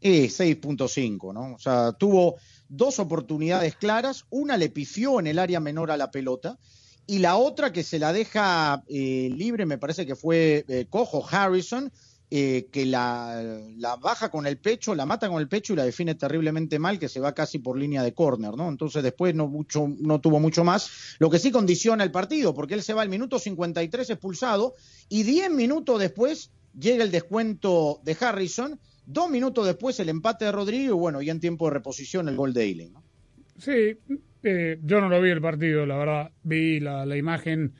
[0.00, 1.54] Eh, 6.5, ¿no?
[1.54, 2.36] O sea, tuvo
[2.68, 6.58] dos oportunidades claras, una le pifió en el área menor a la pelota
[7.06, 11.24] y la otra que se la deja eh, libre, me parece que fue eh, Cojo
[11.30, 11.92] Harrison,
[12.28, 13.40] eh, que la,
[13.76, 16.98] la baja con el pecho, la mata con el pecho y la define terriblemente mal,
[16.98, 18.68] que se va casi por línea de córner, ¿no?
[18.68, 22.74] Entonces después no, mucho, no tuvo mucho más, lo que sí condiciona el partido, porque
[22.74, 24.74] él se va al minuto 53 expulsado
[25.08, 30.52] y 10 minutos después llega el descuento de Harrison, dos minutos después el empate de
[30.52, 33.02] Rodrigo y bueno, ya en tiempo de reposición el gol de Eiling, ¿no?
[33.58, 33.96] Sí,
[34.42, 36.30] eh, yo no lo vi el partido, la verdad.
[36.42, 37.72] Vi la, la imagen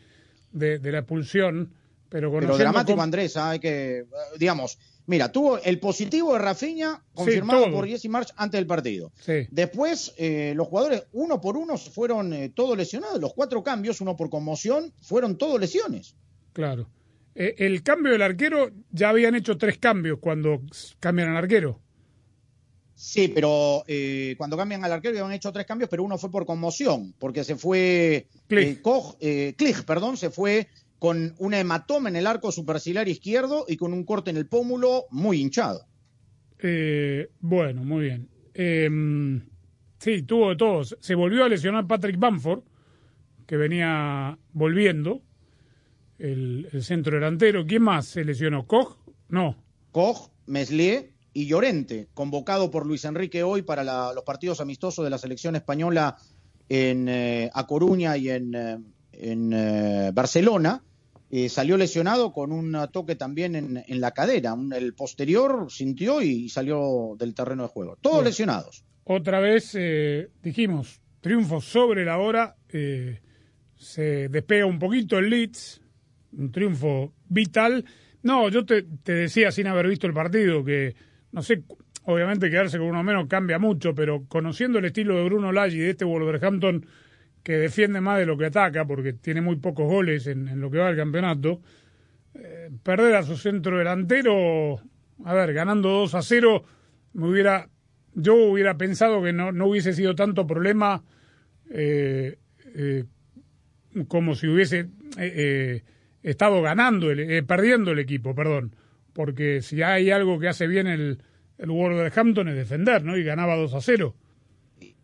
[0.53, 1.73] de, de la expulsión,
[2.09, 3.51] pero Pero conociendo dramático, cómo- Andrés, ¿ah?
[3.51, 4.05] hay que, eh,
[4.39, 9.13] digamos, mira, tuvo el positivo de Rafinha confirmado por Jesse March antes del partido.
[9.21, 9.47] Sí.
[9.51, 13.21] Después, eh, los jugadores, uno por uno, fueron eh, todos lesionados.
[13.21, 16.15] Los cuatro cambios, uno por conmoción, fueron todos lesiones.
[16.55, 16.89] Claro.
[17.37, 20.63] Eh, el cambio del arquero, ya habían hecho tres cambios cuando
[20.99, 21.81] cambian al arquero.
[22.95, 26.47] Sí, pero eh, cuando cambian al arquero habían hecho tres cambios, pero uno fue por
[26.47, 30.69] conmoción, porque se fue eh, Koch, eh, Klich, perdón, se fue
[30.99, 35.05] con un hematoma en el arco superciliar izquierdo y con un corte en el pómulo
[35.11, 35.87] muy hinchado.
[36.59, 38.29] Eh, bueno, muy bien.
[38.55, 38.89] Eh,
[39.99, 40.97] Sí, tuvo de todos.
[41.01, 42.63] Se volvió a lesionar Patrick Bamford,
[43.47, 45.23] que venía volviendo,
[46.19, 47.67] el, el centro delantero.
[47.67, 48.67] ¿Quién más se lesionó?
[48.67, 48.97] ¿Koch?
[49.29, 49.57] No.
[49.93, 55.11] Koch, Meslier y Llorente, convocado por Luis Enrique hoy para la- los partidos amistosos de
[55.11, 56.17] la selección española
[56.69, 58.79] en eh, A Coruña y en, eh,
[59.13, 60.83] en, eh, Barcelona.
[61.29, 64.55] Eh, salió lesionado con un toque también en, en la cadera.
[64.55, 67.97] Un- el posterior sintió y salió del terreno de juego.
[68.01, 68.29] Todos Bueno.
[68.31, 68.85] lesionados.
[69.05, 72.57] Otra vez eh, dijimos, triunfo sobre la hora.
[72.71, 73.21] eh,
[73.77, 75.83] se despega un poquito el Leeds,
[76.37, 77.85] un triunfo vital.
[78.23, 80.95] No, yo te, decía sin haber visto el partido que,
[81.33, 81.63] no sé,
[82.05, 85.81] obviamente quedarse con uno menos cambia mucho, pero conociendo el estilo de Bruno Lage y
[85.81, 86.87] de este Wolverhampton
[87.43, 90.79] que defiende más de lo que ataca, porque tiene muy pocos goles en, lo que
[90.79, 91.61] va del campeonato,
[92.35, 94.81] eh, perder a su centro delantero,
[95.25, 96.65] a ver, ganando 2 a 0,
[97.13, 97.69] me hubiera,
[98.15, 101.05] yo hubiera pensado que no, no hubiese sido tanto problema
[101.71, 102.37] eh,
[102.75, 103.05] eh,
[104.09, 104.89] como si hubiese
[106.31, 108.75] estado ganando, el, eh, perdiendo el equipo, perdón,
[109.13, 111.23] porque si hay algo que hace bien el,
[111.59, 113.17] el Wolverhampton es defender, ¿no?
[113.17, 114.15] Y ganaba 2 a 0.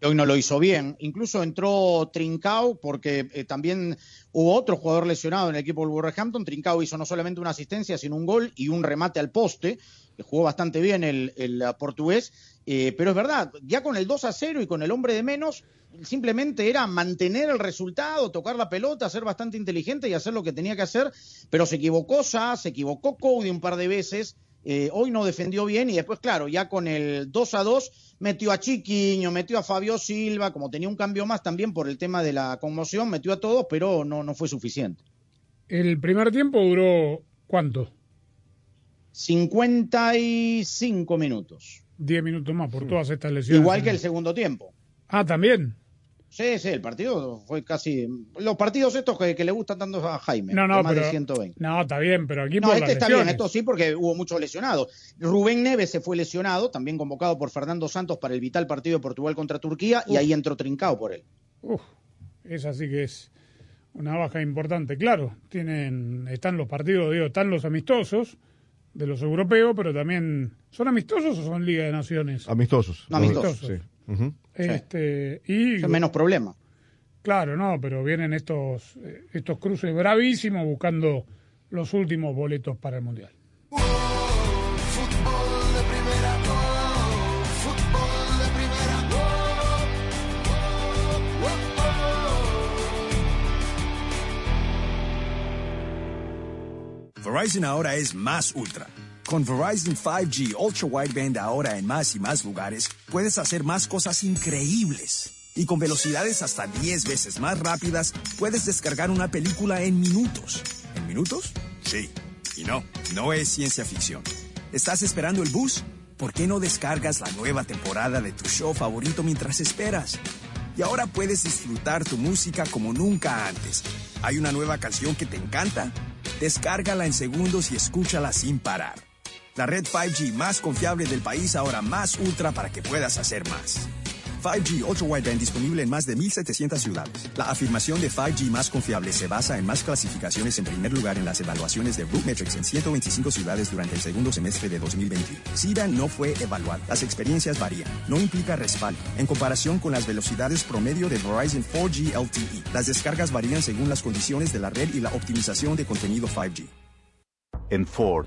[0.02, 0.96] Hoy no lo hizo bien.
[0.98, 3.96] Incluso entró Trincao porque eh, también
[4.32, 6.44] hubo otro jugador lesionado en el equipo del Wolverhampton.
[6.44, 9.78] Trincao hizo no solamente una asistencia, sino un gol y un remate al poste,
[10.16, 12.32] que jugó bastante bien el, uh, portugués.
[12.66, 15.22] Eh, pero es verdad, ya con el 2 a 0 y con el hombre de
[15.22, 15.64] menos,
[16.02, 20.52] simplemente era mantener el resultado, tocar la pelota, ser bastante inteligente y hacer lo que
[20.52, 21.12] tenía que hacer.
[21.50, 24.36] Pero se equivocó Sa, se equivocó Cody un par de veces.
[24.64, 28.52] Eh, hoy no defendió bien y después, claro, ya con el 2 a 2 metió
[28.52, 32.22] a Chiquiño, metió a Fabio Silva, como tenía un cambio más también por el tema
[32.22, 35.02] de la conmoción, metió a todos, pero no, no fue suficiente.
[35.68, 37.90] El primer tiempo duró ¿cuánto?
[39.12, 41.82] 55 minutos.
[41.98, 43.60] 10 minutos más por todas estas lesiones.
[43.60, 44.72] Igual que el segundo tiempo.
[45.08, 45.74] Ah, también.
[46.32, 48.08] Sí, sí, el partido fue casi.
[48.38, 50.54] Los partidos estos que, que le gustan tanto a Jaime.
[50.54, 51.56] No, no, de más pero, de 120.
[51.60, 54.14] No, está bien, pero aquí No, por este las está bien, esto sí, porque hubo
[54.14, 55.14] muchos lesionados.
[55.18, 59.02] Rubén Neves se fue lesionado, también convocado por Fernando Santos para el vital partido de
[59.02, 61.22] Portugal contra Turquía, y ahí entró Trincao por él.
[61.60, 61.82] Uf,
[62.44, 63.30] esa sí que es
[63.92, 64.96] una baja importante.
[64.96, 68.38] Claro, tienen, están los partidos, digo, están los amistosos
[68.94, 72.48] de los europeos, pero también son amistosos o son Liga de Naciones.
[72.48, 73.04] Amistosos.
[73.10, 73.66] No, amistosos.
[73.66, 73.74] Sí.
[74.54, 76.54] Este, y Es menos problema.
[77.22, 81.24] Claro, no, pero vienen estos eh, estos cruces bravísimos buscando
[81.70, 83.32] los últimos boletos para el mundial.
[83.70, 83.80] Fútbol
[85.74, 86.34] de primera,
[87.62, 88.98] fútbol de primera,
[97.24, 98.86] Verizon ahora es más ultra.
[99.32, 104.24] Con Verizon 5G Ultra Wideband ahora en más y más lugares, puedes hacer más cosas
[104.24, 105.30] increíbles.
[105.54, 110.62] Y con velocidades hasta 10 veces más rápidas, puedes descargar una película en minutos.
[110.96, 111.54] ¿En minutos?
[111.82, 112.10] Sí.
[112.58, 114.22] Y no, no es ciencia ficción.
[114.70, 115.82] ¿Estás esperando el bus?
[116.18, 120.18] ¿Por qué no descargas la nueva temporada de tu show favorito mientras esperas?
[120.76, 123.82] Y ahora puedes disfrutar tu música como nunca antes.
[124.20, 125.90] ¿Hay una nueva canción que te encanta?
[126.38, 129.11] Descárgala en segundos y escúchala sin parar.
[129.54, 133.86] La red 5G más confiable del país ahora más ultra para que puedas hacer más.
[134.42, 137.30] 5G Ultra Wideband disponible en más de 1.700 ciudades.
[137.36, 141.26] La afirmación de 5G más confiable se basa en más clasificaciones en primer lugar en
[141.26, 145.40] las evaluaciones de Rootmetrics en 125 ciudades durante el segundo semestre de 2021.
[145.54, 146.80] C-Band no fue evaluado.
[146.88, 147.88] Las experiencias varían.
[148.08, 148.98] No implica respaldo.
[149.18, 154.02] En comparación con las velocidades promedio de Verizon 4G LTE, las descargas varían según las
[154.02, 156.66] condiciones de la red y la optimización de contenido 5G.
[157.70, 158.26] En Ford,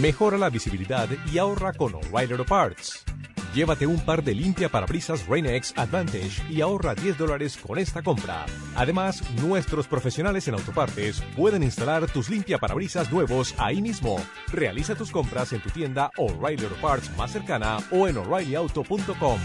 [0.00, 3.04] Mejora la visibilidad y ahorra con O'Reilly Auto Parts.
[3.54, 8.44] Llévate un par de limpia parabrisas Rain-X Advantage y ahorra 10 dólares con esta compra.
[8.74, 14.20] Además, nuestros profesionales en autopartes pueden instalar tus limpia parabrisas nuevos ahí mismo.
[14.52, 19.40] Realiza tus compras en tu tienda O'Reilly Auto Parts más cercana o en o'ReillyAuto.com.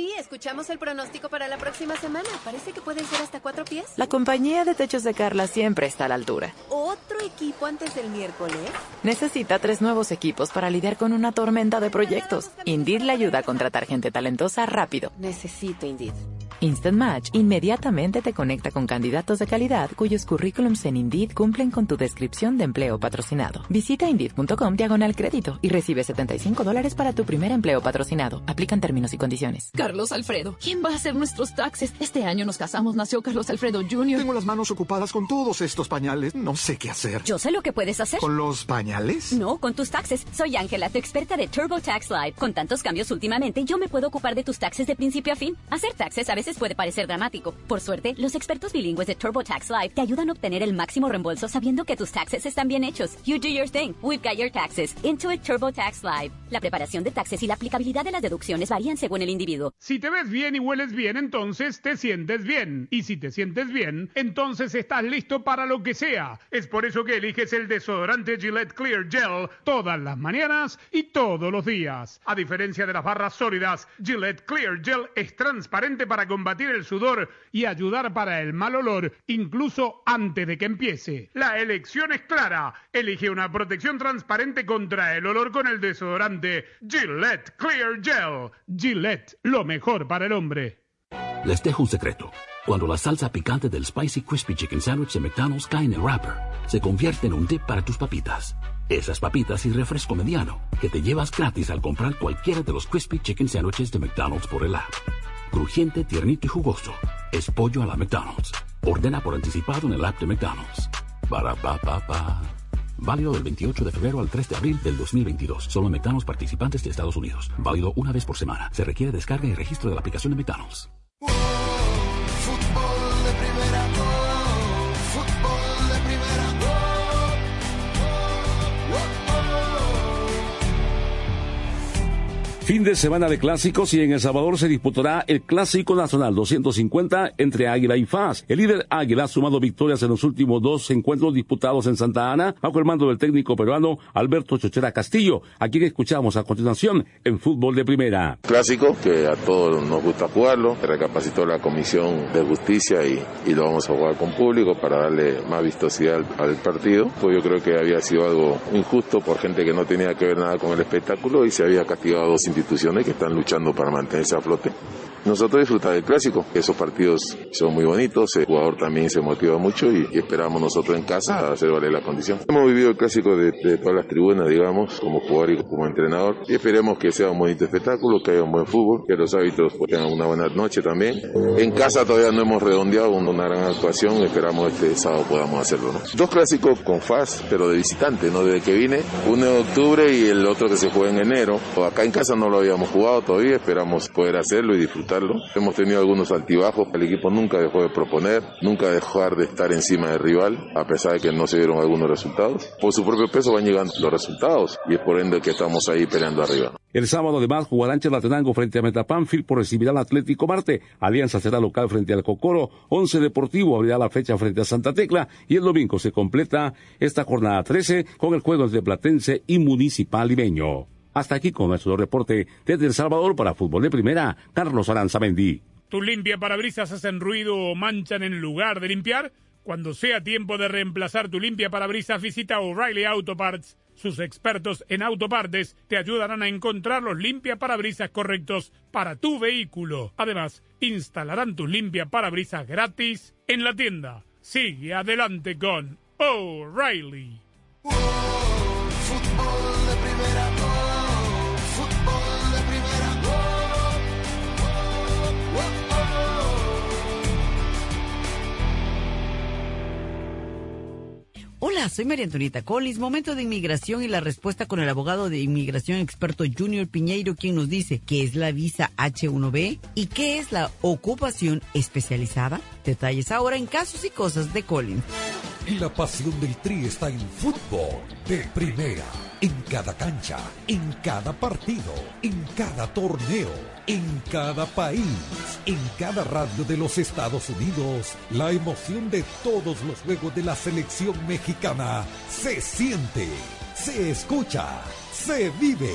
[0.00, 2.26] Sí, escuchamos el pronóstico para la próxima semana.
[2.42, 3.84] Parece que pueden ser hasta cuatro pies.
[3.96, 6.54] La compañía de techos de Carla siempre está a la altura.
[6.70, 8.56] Otro equipo antes del miércoles?
[9.02, 12.50] Necesita tres nuevos equipos para lidiar con una tormenta de proyectos.
[12.64, 15.12] Indeed le ayuda a contratar gente talentosa rápido.
[15.18, 16.14] Necesito Indeed.
[16.62, 21.86] Instant Match inmediatamente te conecta con candidatos de calidad cuyos currículums en Indeed cumplen con
[21.86, 23.62] tu descripción de empleo patrocinado.
[23.70, 28.42] Visita Indeed.com diagonal crédito y recibe 75 dólares para tu primer empleo patrocinado.
[28.46, 29.70] Aplican términos y condiciones.
[29.74, 31.94] Carlos Alfredo, ¿quién va a hacer nuestros taxes?
[31.98, 34.18] Este año nos casamos, nació Carlos Alfredo Jr.
[34.18, 36.34] Tengo las manos ocupadas con todos estos pañales.
[36.34, 37.24] No sé qué hacer.
[37.24, 38.20] Yo sé lo que puedes hacer.
[38.20, 39.32] ¿Con los pañales?
[39.32, 40.26] No, con tus taxes.
[40.32, 42.32] Soy Ángela, tu experta de TurboTax Live.
[42.32, 45.56] Con tantos cambios últimamente, yo me puedo ocupar de tus taxes de principio a fin.
[45.70, 47.54] Hacer taxes a veces puede parecer dramático.
[47.66, 51.48] Por suerte, los expertos bilingües de TurboTax Live te ayudan a obtener el máximo reembolso
[51.48, 53.16] sabiendo que tus taxes están bien hechos.
[53.24, 53.94] You do your thing.
[54.02, 54.94] We've got your taxes.
[55.02, 56.32] Intuit TurboTax Live.
[56.50, 59.72] La preparación de taxes y la aplicabilidad de las deducciones varían según el individuo.
[59.78, 62.88] Si te ves bien y hueles bien, entonces te sientes bien.
[62.90, 66.38] Y si te sientes bien, entonces estás listo para lo que sea.
[66.50, 71.52] Es por eso que eliges el desodorante Gillette Clear Gel todas las mañanas y todos
[71.52, 72.20] los días.
[72.24, 77.28] A diferencia de las barras sólidas, Gillette Clear Gel es transparente para combatir el sudor
[77.52, 81.30] y ayudar para el mal olor, incluso antes de que empiece.
[81.34, 82.72] La elección es clara.
[82.94, 88.50] Elige una protección transparente contra el olor con el desodorante Gillette Clear Gel.
[88.74, 90.78] Gillette, lo mejor para el hombre.
[91.44, 92.30] Les dejo un secreto.
[92.64, 96.32] Cuando la salsa picante del Spicy Crispy Chicken Sandwich de McDonald's cae en el wrapper,
[96.66, 98.56] se convierte en un dip para tus papitas.
[98.88, 103.18] Esas papitas y refresco mediano que te llevas gratis al comprar cualquiera de los Crispy
[103.18, 104.90] Chicken Sandwiches de McDonald's por el app.
[105.50, 106.92] Crujiente, tiernito y jugoso.
[107.32, 108.52] Es pollo a la McDonald's.
[108.86, 110.88] Ordena por anticipado en el app de McDonald's.
[111.28, 112.40] Para pa pa pa.
[112.98, 115.64] Válido del 28 de febrero al 3 de abril del 2022.
[115.64, 117.50] Solo en McDonald's participantes de Estados Unidos.
[117.58, 118.70] Válido una vez por semana.
[118.72, 120.88] Se requiere descarga y registro de la aplicación de McDonald's.
[122.40, 126.69] Fútbol de primera, oh, fútbol de primera, oh,
[132.70, 137.32] Fin de semana de clásicos y en El Salvador se disputará el Clásico Nacional 250
[137.36, 138.44] entre Águila y FAS.
[138.46, 142.54] El líder Águila ha sumado victorias en los últimos dos encuentros disputados en Santa Ana
[142.62, 147.40] bajo el mando del técnico peruano Alberto Chochera Castillo, a quien escuchamos a continuación en
[147.40, 148.38] Fútbol de Primera.
[148.42, 153.90] Clásico que a todos nos gusta jugarlo, recapacitó la Comisión de Justicia y, lo vamos
[153.90, 157.10] a jugar con público para darle más vistosidad al, al partido.
[157.20, 160.38] Pues yo creo que había sido algo injusto por gente que no tenía que ver
[160.38, 164.36] nada con el espectáculo y se había castigado dos instituciones que están luchando para mantenerse
[164.36, 164.70] a flote.
[165.24, 169.92] Nosotros disfrutar del clásico, esos partidos son muy bonitos, el jugador también se motiva mucho
[169.92, 172.38] y, esperamos nosotros en casa hacer valer la condición.
[172.48, 176.36] Hemos vivido el clásico de, de todas las tribunas, digamos, como jugador y como entrenador
[176.48, 179.74] y esperemos que sea un bonito espectáculo, que haya un buen fútbol, que los árbitros
[179.76, 181.20] pues, tengan una buena noche también.
[181.58, 185.92] En casa todavía no hemos redondeado una gran actuación, esperamos este sábado podamos hacerlo.
[186.14, 188.42] Dos clásicos con FAS, pero de visitante, ¿no?
[188.42, 191.60] Desde que vine, uno en octubre y el otro que se juega en enero.
[191.86, 195.34] Acá en casa no lo habíamos jugado todavía, esperamos poder hacerlo y disfrutarlo.
[195.54, 200.10] Hemos tenido algunos altibajos, el equipo nunca dejó de proponer, nunca dejar de estar encima
[200.10, 202.72] del rival, a pesar de que no se dieron algunos resultados.
[202.80, 206.06] Por su propio peso van llegando los resultados y es por ende que estamos ahí
[206.06, 206.72] peleando arriba.
[206.92, 210.80] El sábado además jugará en Chalatenango frente a Metapanfil por recibir al Atlético Marte.
[210.98, 212.70] Alianza será local frente al Cocoro.
[212.88, 217.24] Once Deportivo abrirá la fecha frente a Santa Tecla y el domingo se completa esta
[217.24, 220.99] jornada 13 con el juego entre Platense y Municipal Limeño.
[221.12, 225.62] Hasta aquí con nuestro reporte desde El Salvador para Fútbol de Primera, Carlos Aranzamendi.
[225.88, 229.32] ¿Tu limpia parabrisas hacen ruido o manchan en lugar de limpiar?
[229.62, 233.76] Cuando sea tiempo de reemplazar tu limpia parabrisas, visita O'Reilly Auto Parts.
[233.94, 240.14] Sus expertos en autopartes te ayudarán a encontrar los limpia parabrisas correctos para tu vehículo.
[240.16, 244.24] Además, instalarán tu limpia parabrisas gratis en la tienda.
[244.40, 247.40] Sigue adelante con O'Reilly.
[261.62, 262.98] Hola, soy María Antonieta Collis.
[262.98, 267.54] Momento de inmigración y la respuesta con el abogado de inmigración experto Junior Piñeiro, quien
[267.54, 272.62] nos dice qué es la visa H1B y qué es la ocupación especializada.
[272.84, 275.04] Detalles ahora en casos y cosas de Collins.
[275.66, 279.04] Y la pasión del Tri está en fútbol de primera.
[279.40, 283.50] En cada cancha, en cada partido, en cada torneo,
[283.86, 285.04] en cada país,
[285.66, 288.12] en cada radio de los Estados Unidos.
[288.30, 293.28] La emoción de todos los juegos de la selección mexicana se siente,
[293.74, 294.66] se escucha,
[295.12, 295.94] se vive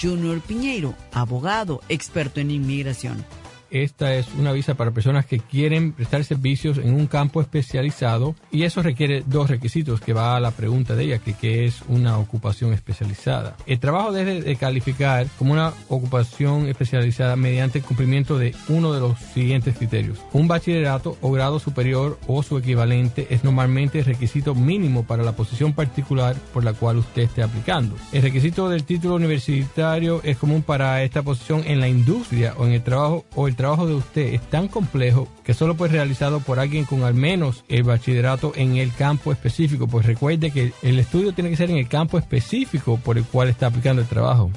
[0.00, 3.24] Junior Piñeiro, abogado, experto en inmigración.
[3.70, 8.62] Esta es una visa para personas que quieren prestar servicios en un campo especializado y
[8.62, 12.72] eso requiere dos requisitos que va a la pregunta de ella, que, es una ocupación
[12.72, 13.56] especializada.
[13.66, 19.00] El trabajo debe de calificar como una ocupación especializada mediante el cumplimiento de uno de
[19.00, 20.18] los siguientes criterios.
[20.32, 25.32] Un bachillerato o grado superior o su equivalente es normalmente el requisito mínimo para la
[25.32, 27.96] posición particular por la cual usted esté aplicando.
[28.12, 32.72] El requisito del título universitario es común para esta posición en la industria o en
[32.72, 36.40] el trabajo o el trabajo de usted es tan complejo que solo puede ser realizado
[36.40, 39.88] por alguien con al menos el bachillerato en el campo específico.
[39.88, 43.48] Pues recuerde que el estudio tiene que ser en el campo específico por el cual
[43.48, 44.50] está aplicando el trabajo.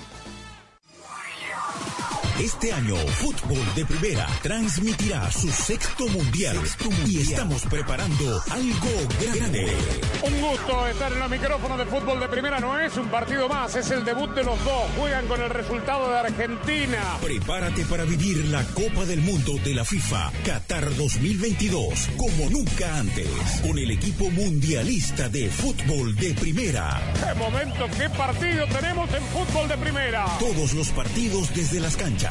[2.42, 6.58] Este año, Fútbol de Primera transmitirá su sexto mundial,
[7.06, 8.90] y estamos preparando algo
[9.22, 9.72] grande.
[10.24, 12.60] Un gusto estar en los micrófonos de fútbol de primera.
[12.60, 14.90] No es un partido más, es el debut de los dos.
[14.98, 17.18] Juegan con el resultado de Argentina.
[17.22, 23.28] Prepárate para vivir la Copa del Mundo de la FIFA Qatar 2022 como nunca antes,
[23.62, 27.02] con el equipo mundialista de fútbol de primera.
[27.14, 30.26] ¡Qué momento, qué partido tenemos en fútbol de primera!
[30.40, 32.31] Todos los partidos desde las canchas,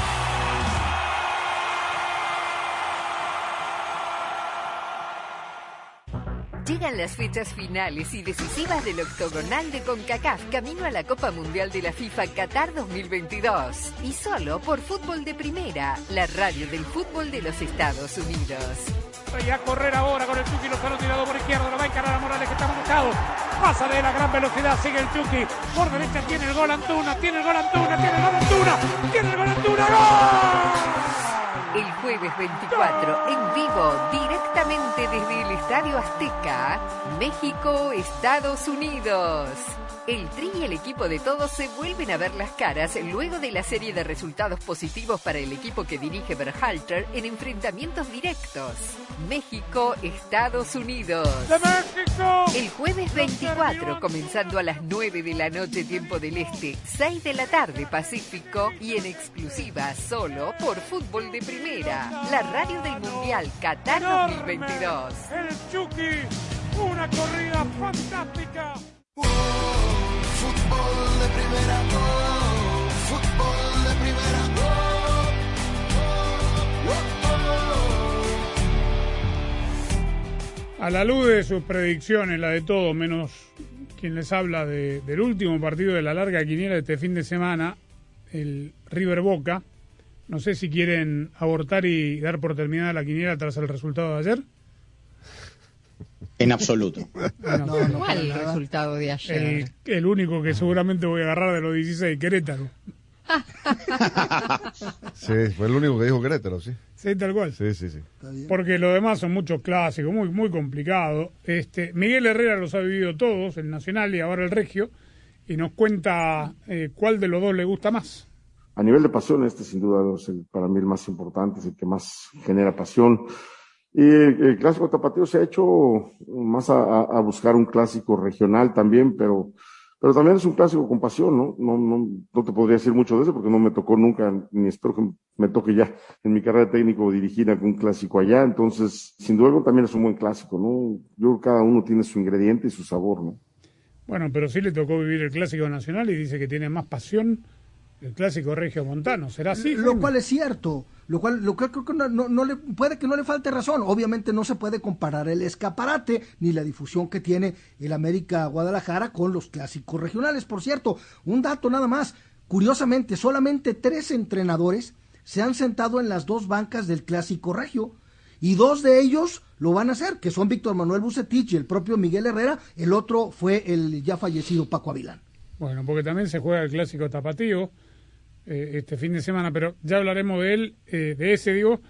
[6.71, 11.69] Llegan las fechas finales y decisivas del octogonal de CONCACAF camino a la Copa Mundial
[11.69, 13.91] de la FIFA Qatar 2022.
[14.05, 18.63] Y solo por Fútbol de Primera, la radio del fútbol de los Estados Unidos.
[19.33, 22.13] Voy a correr ahora con el Chucky Lozano tirado por izquierda, lo va a encarar
[22.15, 23.11] a Morales que está marcado.
[23.61, 25.45] Pasa de la gran velocidad, sigue el Chucky.
[25.75, 28.77] Por derecha tiene el gol Antuna, tiene el gol Antuna, tiene el gol Antuna,
[29.11, 31.00] tiene el gol Antuna, ¡gol!
[31.73, 36.81] El jueves 24, en vivo, directamente desde el Estadio Azteca,
[37.17, 39.47] México, Estados Unidos.
[40.07, 43.51] El Tri y el equipo de todos se vuelven a ver las caras luego de
[43.51, 48.73] la serie de resultados positivos para el equipo que dirige Berhalter en enfrentamientos directos.
[49.29, 51.29] México, Estados Unidos.
[51.47, 52.45] ¡De México!
[52.55, 57.33] El jueves 24, comenzando a las 9 de la noche tiempo del Este, 6 de
[57.35, 63.45] la tarde Pacífico y en exclusiva solo por Fútbol de Primera, la radio del Mundial
[63.61, 65.13] Qatar 2022.
[65.31, 66.25] El Chucky,
[66.79, 68.73] una corrida fantástica.
[69.15, 69.29] Fútbol
[71.19, 74.41] de primera, oh, fútbol de primera,
[80.79, 83.31] oh, A la luz de sus predicciones, la de todos, menos
[83.99, 87.23] quien les habla de- del último partido de la larga quiniela de este fin de
[87.23, 87.77] semana,
[88.33, 89.61] el River Boca.
[90.27, 94.19] No sé si quieren abortar y dar por terminada la quiniela tras el resultado de
[94.19, 94.43] ayer.
[96.39, 97.07] En absoluto.
[97.41, 99.37] ¿Cuál el resultado de ayer?
[99.85, 102.69] El, el único que seguramente voy a agarrar de los 16, Querétaro.
[105.13, 106.71] Sí, fue el único que dijo Querétaro, sí.
[106.95, 107.53] Sí, tal cual.
[107.53, 107.99] Sí, sí, sí.
[108.47, 111.31] Porque los demás son muchos clásicos, muy, muy complicado.
[111.43, 114.91] Este, Miguel Herrera los ha vivido todos, el Nacional y ahora el Regio,
[115.47, 118.27] y nos cuenta eh, cuál de los dos le gusta más.
[118.75, 121.65] A nivel de pasión, este sin duda es el, para mí el más importante, es
[121.65, 123.25] el que más genera pasión.
[123.93, 129.17] Y el, el clásico tapatío se ha hecho más a buscar un clásico regional también,
[129.17, 129.51] pero,
[129.99, 131.55] pero también es un clásico con pasión, ¿no?
[131.59, 134.69] No, no, no te podría decir mucho de eso porque no me tocó nunca, ni
[134.69, 135.93] espero que me toque ya
[136.23, 138.43] en mi carrera técnico dirigir algún clásico allá.
[138.43, 140.99] Entonces, sin duda también es un buen clásico, ¿no?
[141.17, 143.39] Yo creo que cada uno tiene su ingrediente y su sabor, ¿no?
[144.07, 147.45] Bueno, pero sí le tocó vivir el Clásico Nacional y dice que tiene más pasión
[148.01, 149.29] el Clásico Regio Montano.
[149.29, 149.75] ¿Será así?
[149.75, 152.97] Lo cual es cierto, lo cual, lo cual creo que no, no- no le, puede
[152.97, 153.81] que no le falte razón.
[153.85, 159.13] Obviamente no se puede comparar el escaparate ni la difusión que tiene el América Guadalajara
[159.13, 160.45] con los clásicos regionales.
[160.45, 162.15] Por cierto, un dato nada más.
[162.47, 164.93] Curiosamente, solamente tres entrenadores
[165.23, 167.95] se han sentado en las dos bancas del clásico regio.
[168.43, 171.67] y dos de ellos lo van a hacer, que son Víctor Manuel Bucetich y el
[171.67, 175.21] propio Miguel Herrera, el otro fue el ya fallecido Paco Avilán.
[175.59, 177.69] Bueno, porque también se juega el clásico tapatío
[178.45, 181.81] eh, este fin de semana, pero ya hablaremos de él, eh, de ese digo.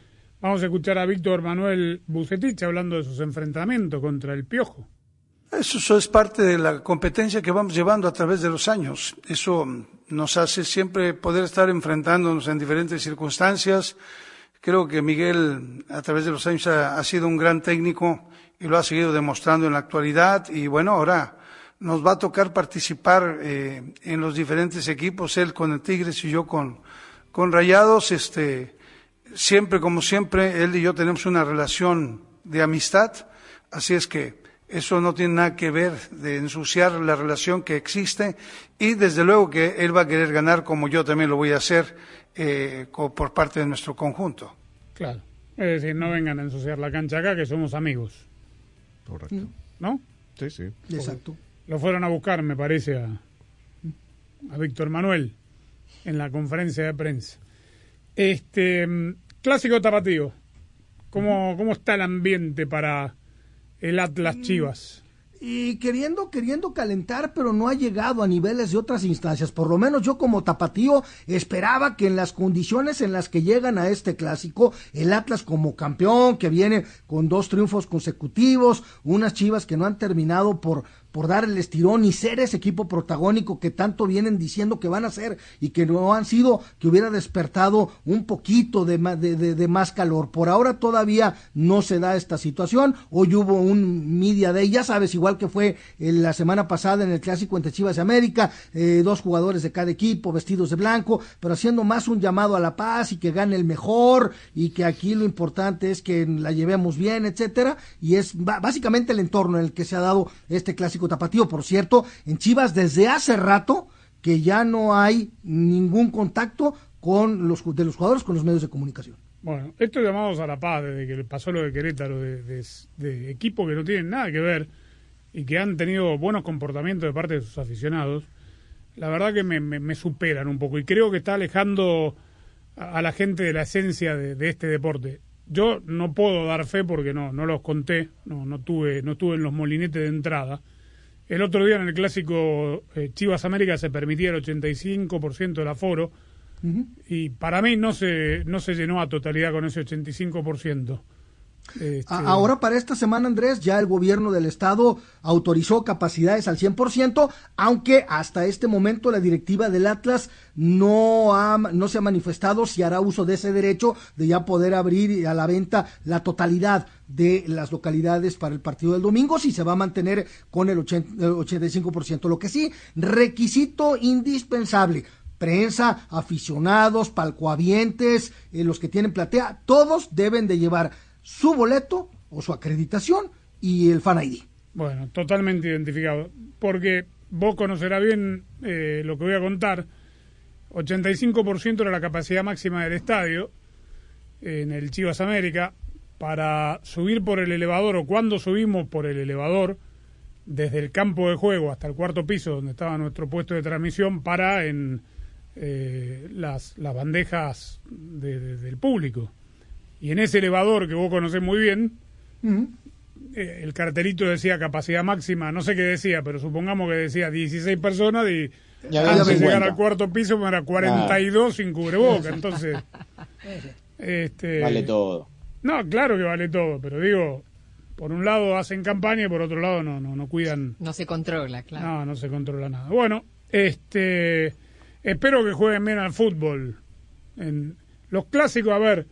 [0.41, 4.88] Vamos a escuchar a Víctor Manuel Bucetich hablando de sus enfrentamientos contra el Piojo.
[5.52, 9.16] Eso, es parte de la competencia que vamos llevando a través de los años.
[9.28, 9.68] Eso
[10.08, 13.97] nos hace siempre poder estar enfrentándonos en diferentes circunstancias.
[14.62, 18.30] Creo que Miguel, a través de los años, ha, ha sido un gran técnico
[18.60, 20.49] y lo ha seguido demostrando en la actualidad.
[20.49, 21.38] Y bueno, ahora
[21.82, 26.29] nos va a tocar participar eh, en los diferentes equipos, él con el Tigres y
[26.29, 26.79] yo con,
[27.32, 28.11] con Rayados.
[28.11, 28.75] Este,
[29.36, 33.11] siempre, como siempre, él y yo tenemos una relación de amistad,
[33.71, 38.38] así es que eso no tiene nada que ver de ensuciar la relación que existe
[38.79, 41.57] y desde luego que él va a querer ganar como yo también lo voy a
[41.57, 41.93] hacer
[42.36, 44.55] eh, co- por parte de nuestro conjunto.
[44.93, 45.19] Claro.
[45.57, 48.13] Es decir, no vengan a ensuciar la cancha acá, que somos amigos.
[49.05, 49.36] Correcto.
[49.79, 49.99] ¿No?
[50.39, 50.63] Sí, sí.
[50.89, 51.36] Exacto.
[51.68, 53.22] Lo fueron a buscar, me parece, a,
[54.51, 55.36] a Víctor Manuel
[56.05, 57.39] en la conferencia de prensa.
[58.16, 60.34] Este mm, clásico tapatío.
[61.09, 63.16] ¿Cómo, ¿Cómo está el ambiente para
[63.80, 65.03] el Atlas Chivas?
[65.43, 69.51] y queriendo, queriendo calentar, pero no ha llegado a niveles de otras instancias.
[69.51, 73.80] Por lo menos yo como tapatío esperaba que en las condiciones en las que llegan
[73.80, 79.66] a este clásico, el Atlas como campeón, que viene con dos triunfos consecutivos, unas chivas
[79.66, 83.72] que no han terminado por, por dar el estirón y ser ese equipo protagónico que
[83.72, 87.91] tanto vienen diciendo que van a ser y que no han sido, que hubiera despertado
[88.05, 90.32] un poquito de, de, más calor.
[90.32, 92.95] Por ahora todavía no se da esta situación.
[93.09, 97.22] Hoy hubo un media day, ya sabes, igual que fue la semana pasada en el
[97.22, 101.53] clásico entre Chivas y América, eh, dos jugadores de cada equipo vestidos de blanco, pero
[101.53, 105.16] haciendo más un llamado a la paz y que gane el mejor y que aquí
[105.16, 109.74] lo importante es que la llevemos bien, etcétera, y es básicamente el entorno en el
[109.74, 111.47] que se ha dado este clásico tapatío.
[111.47, 113.88] Por cierto, en Chivas desde hace rato
[114.22, 118.70] que ya no hay ningún contacto con los de los jugadores con los medios de
[118.70, 119.18] comunicación.
[119.41, 122.64] Bueno, estos llamados a la paz desde que pasó lo de Querétaro, de,
[122.97, 124.68] de, equipos que no tienen nada que ver
[125.34, 128.24] y que han tenido buenos comportamientos de parte de sus aficionados,
[128.95, 132.16] la verdad que me, superan un poco y creo que está alejando
[132.76, 135.22] a, la gente de la esencia de, de este deporte.
[135.47, 139.36] Yo no puedo dar fe porque no, no los conté, no, no tuve, no estuve
[139.36, 140.62] en los molinetes de entrada.
[141.32, 146.11] El otro día en el clásico eh, Chivas América se permitía el 85% del aforo
[147.07, 151.01] y para mí no se, no se llenó a totalidad con ese 85%.
[151.80, 157.32] Este, Ahora para esta semana, Andrés, ya el gobierno del estado autorizó capacidades al 100%,
[157.55, 162.84] aunque hasta este momento la directiva del Atlas no, ha, no se ha manifestado si
[162.84, 167.45] hará uso de ese derecho de ya poder abrir a la venta la totalidad de
[167.47, 171.26] las localidades para el partido del domingo, si se va a mantener con el 80
[171.26, 172.28] el 85%.
[172.28, 175.05] Lo que sí, requisito indispensable,
[175.38, 180.91] prensa, aficionados, palcoavientes, eh, los que tienen platea, todos deben de llevar
[181.22, 184.43] su boleto o su acreditación y el fan ID.
[184.74, 186.30] Bueno, totalmente identificado.
[186.59, 189.86] Porque vos conocerás bien eh, lo que voy a contar.
[190.69, 193.51] 85% era la capacidad máxima del estadio
[194.41, 195.74] en el Chivas América.
[196.17, 199.80] Para subir por el elevador o cuando subimos por el elevador,
[200.45, 204.22] desde el campo de juego hasta el cuarto piso donde estaba nuestro puesto de transmisión,
[204.22, 205.01] para en
[205.55, 209.32] eh, las, las bandejas de- de- del público.
[210.02, 211.99] Y en ese elevador que vos conocés muy bien,
[213.36, 217.80] eh, el cartelito decía capacidad máxima, no sé qué decía, pero supongamos que decía 16
[217.80, 218.52] personas y
[218.84, 219.34] antes de 50.
[219.36, 222.78] llegar al cuarto piso me era 42 sin cubreboca, entonces...
[223.99, 225.30] este, Vale todo.
[225.62, 227.43] No, claro que vale todo, pero digo,
[227.95, 230.76] por un lado hacen campaña y por otro lado no, no, no cuidan...
[230.80, 231.88] No se controla, claro.
[231.88, 232.89] No, no se controla nada.
[232.89, 234.56] Bueno, este,
[235.04, 236.80] espero que jueguen bien al fútbol.
[237.38, 237.78] En
[238.10, 239.06] los clásicos, a ver,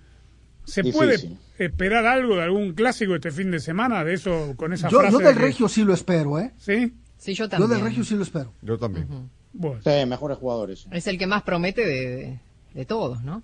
[0.70, 0.97] ¿se Difícil.
[0.97, 4.03] puede esperar algo de algún clásico este fin de semana?
[4.03, 5.11] De eso, con esa Yo, frase.
[5.13, 6.51] yo de del que- Regio sí lo espero, ¿eh?
[6.57, 6.93] ¿Sí?
[7.17, 7.70] Sí, yo Yo también.
[7.72, 8.53] del Regio sí lo espero.
[8.61, 9.07] Yo también.
[9.51, 9.82] Bueno.
[9.84, 10.88] Sí, mejores jugadores.
[10.91, 12.39] Es el que más promete de, de,
[12.74, 13.43] de todos, ¿no?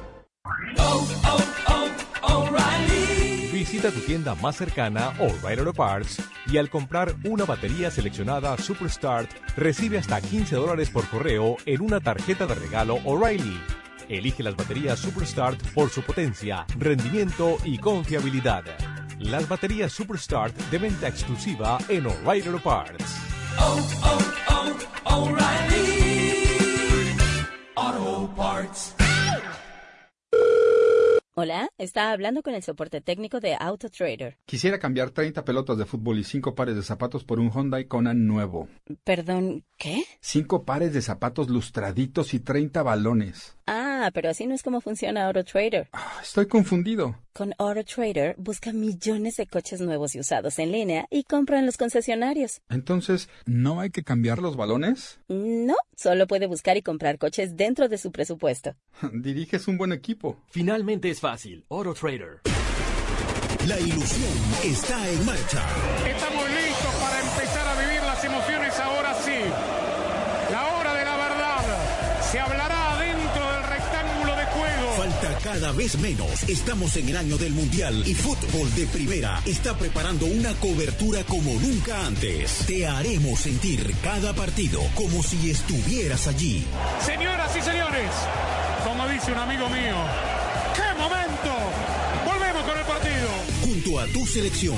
[3.51, 9.29] Visita tu tienda más cercana O'Reilly Auto Parts y al comprar una batería seleccionada Superstart
[9.55, 13.61] recibe hasta 15 dólares por correo en una tarjeta de regalo O'Reilly.
[14.09, 18.63] Elige las baterías Superstart por su potencia, rendimiento y confiabilidad.
[19.19, 23.21] Las baterías Superstart de venta exclusiva en O'Reilly Auto Parts.
[27.75, 29.00] Auto Parts.
[31.33, 34.37] Hola, está hablando con el soporte técnico de AutoTrader.
[34.45, 38.13] Quisiera cambiar 30 pelotas de fútbol y 5 pares de zapatos por un Hyundai Kona
[38.13, 38.67] nuevo.
[39.05, 40.03] Perdón, ¿qué?
[40.19, 43.55] 5 pares de zapatos lustraditos y 30 balones.
[43.73, 45.87] Ah, pero así no es como funciona AutoTrader.
[46.21, 47.15] Estoy confundido.
[47.31, 51.77] Con AutoTrader busca millones de coches nuevos y usados en línea y compra en los
[51.77, 52.59] concesionarios.
[52.67, 55.21] Entonces, ¿no hay que cambiar los balones?
[55.29, 58.75] No, solo puede buscar y comprar coches dentro de su presupuesto.
[59.13, 60.37] Diriges un buen equipo.
[60.49, 61.63] Finalmente es fácil.
[61.69, 62.41] AutoTrader.
[63.67, 64.33] La ilusión
[64.65, 65.65] está en marcha.
[66.09, 66.50] Estamos
[75.53, 76.43] cada vez menos.
[76.47, 81.51] Estamos en el año del Mundial y Fútbol de Primera está preparando una cobertura como
[81.59, 82.63] nunca antes.
[82.67, 86.65] Te haremos sentir cada partido como si estuvieras allí.
[87.05, 88.11] Señoras y señores,
[88.85, 89.95] como dice un amigo mío,
[90.73, 91.51] ¡qué momento!
[92.25, 93.29] Volvemos con el partido.
[93.65, 94.77] Junto a tu selección,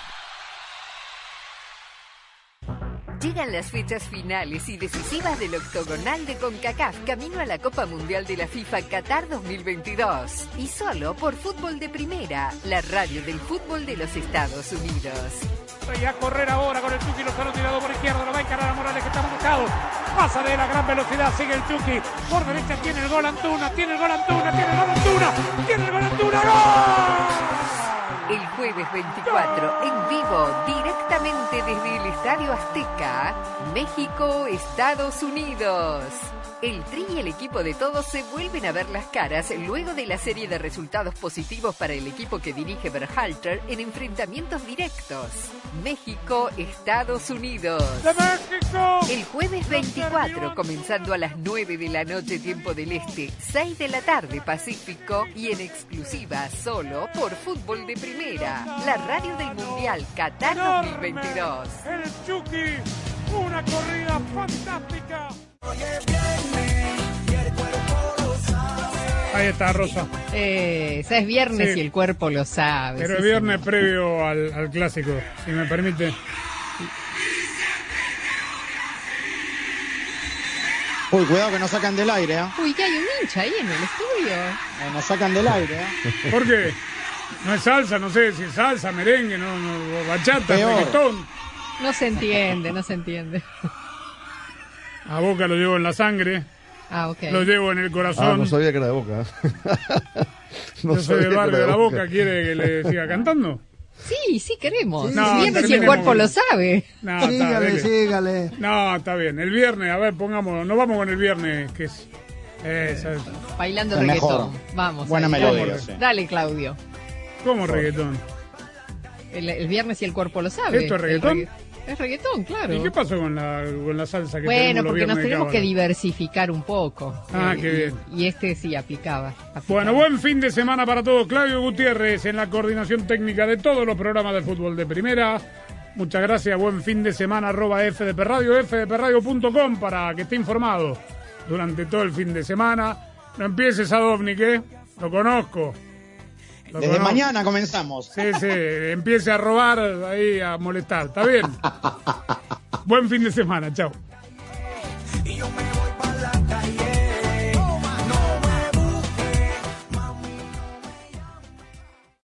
[3.21, 8.25] Llegan las fechas finales y decisivas del octogonal de CONCACAF camino a la Copa Mundial
[8.25, 10.47] de la FIFA Qatar 2022.
[10.57, 15.13] Y solo por Fútbol de Primera, la radio del fútbol de los Estados Unidos.
[16.01, 18.69] Y a correr ahora con el Chucky Lozano tirado por izquierda, lo va a encarar
[18.69, 19.65] a Morales que está buscado.
[20.17, 22.01] Pasa de la gran velocidad, sigue el Chucky.
[22.27, 25.33] Por derecha tiene el gol Antuna, tiene el gol Antuna, tiene el gol Antuna,
[25.67, 27.70] tiene el gol Antuna, ¡gol!
[28.31, 33.35] El jueves 24, en vivo, directamente desde el Estadio Azteca,
[33.73, 36.05] México, Estados Unidos.
[36.61, 40.05] El Tri y el equipo de todos se vuelven a ver las caras luego de
[40.05, 45.25] la serie de resultados positivos para el equipo que dirige Berhalter en enfrentamientos directos.
[45.83, 47.81] México, Estados Unidos.
[48.03, 48.99] ¡De México!
[49.09, 53.87] El jueves 24, comenzando a las 9 de la noche tiempo del Este, 6 de
[53.87, 60.05] la tarde Pacífico y en exclusiva solo por Fútbol de Primera, la radio del Mundial
[60.15, 61.67] Qatar 2022.
[61.87, 65.29] El Chucky, una corrida fantástica.
[69.33, 70.07] Ahí está, Rosa.
[70.33, 71.79] Eh, es viernes Sí.
[71.79, 72.99] y el cuerpo lo sabe.
[73.01, 73.65] Pero sí, el viernes señor.
[73.65, 75.11] previo al, al clásico,
[75.45, 76.13] si me permite.
[81.11, 82.45] Uy, cuidado que nos sacan del aire, ¿eh?
[82.61, 84.33] Uy, que hay un hincha ahí en el estudio.
[84.35, 86.13] Eh, Nos sacan del aire, ¿eh?
[86.31, 86.73] ¿Por qué?
[87.45, 91.25] No es salsa, no sé si es salsa, merengue, no, no, bachata, reggaetón.
[91.81, 93.41] No se entiende, no se entiende.
[95.11, 96.43] A Boca lo llevo en la sangre,
[96.89, 97.23] Ah, ok.
[97.31, 98.37] lo llevo en el Ah, corazón.
[98.39, 99.23] no sabía que era de boca.
[100.83, 103.59] No Yo soy del barrio de la Boca, ¿quiere que le siga cantando?
[104.03, 105.13] Sí, sí queremos.
[105.13, 106.83] No, el viernes y el cuerpo lo sabe.
[107.03, 108.51] No, Sígale, sígale.
[108.57, 109.39] No, está bien.
[109.39, 112.07] El viernes, a ver, pongamos, no vamos con el viernes, que es...
[113.57, 114.31] Bailando El mejor.
[114.51, 114.75] reggaetón.
[114.75, 115.07] Vamos.
[115.07, 115.33] Buena ahí.
[115.33, 115.91] melodía, Dale, sí.
[115.99, 116.75] Dale, Claudio.
[117.43, 118.17] ¿Cómo reggaetón?
[119.33, 120.79] El, el viernes y el cuerpo lo sabe.
[120.83, 121.47] ¿Esto es El reggaetón?
[121.91, 122.73] Es reggaetón, claro.
[122.73, 126.49] ¿Y qué pasó con la, con la salsa que Bueno, porque nos tenemos que diversificar
[126.51, 127.13] un poco.
[127.33, 127.93] Ah, Eh, qué bien.
[128.15, 129.29] Y este sí aplicaba.
[129.29, 129.65] aplicaba.
[129.67, 131.27] Bueno, buen fin de semana para todos.
[131.27, 135.39] Claudio Gutiérrez en la coordinación técnica de todos los programas de fútbol de primera.
[135.95, 136.57] Muchas gracias.
[136.57, 137.49] Buen fin de semana.
[137.49, 140.97] Arroba FDP Radio, fdpradio.com para que esté informado
[141.49, 142.97] durante todo el fin de semana.
[143.37, 144.61] No empieces a Dovnik, ¿eh?
[145.01, 145.73] Lo conozco.
[146.73, 148.11] Desde mañana comenzamos.
[148.13, 151.07] Sí, sí, empiece a robar ahí, a molestar.
[151.07, 151.45] Está bien.
[152.85, 153.91] Buen fin de semana, chao.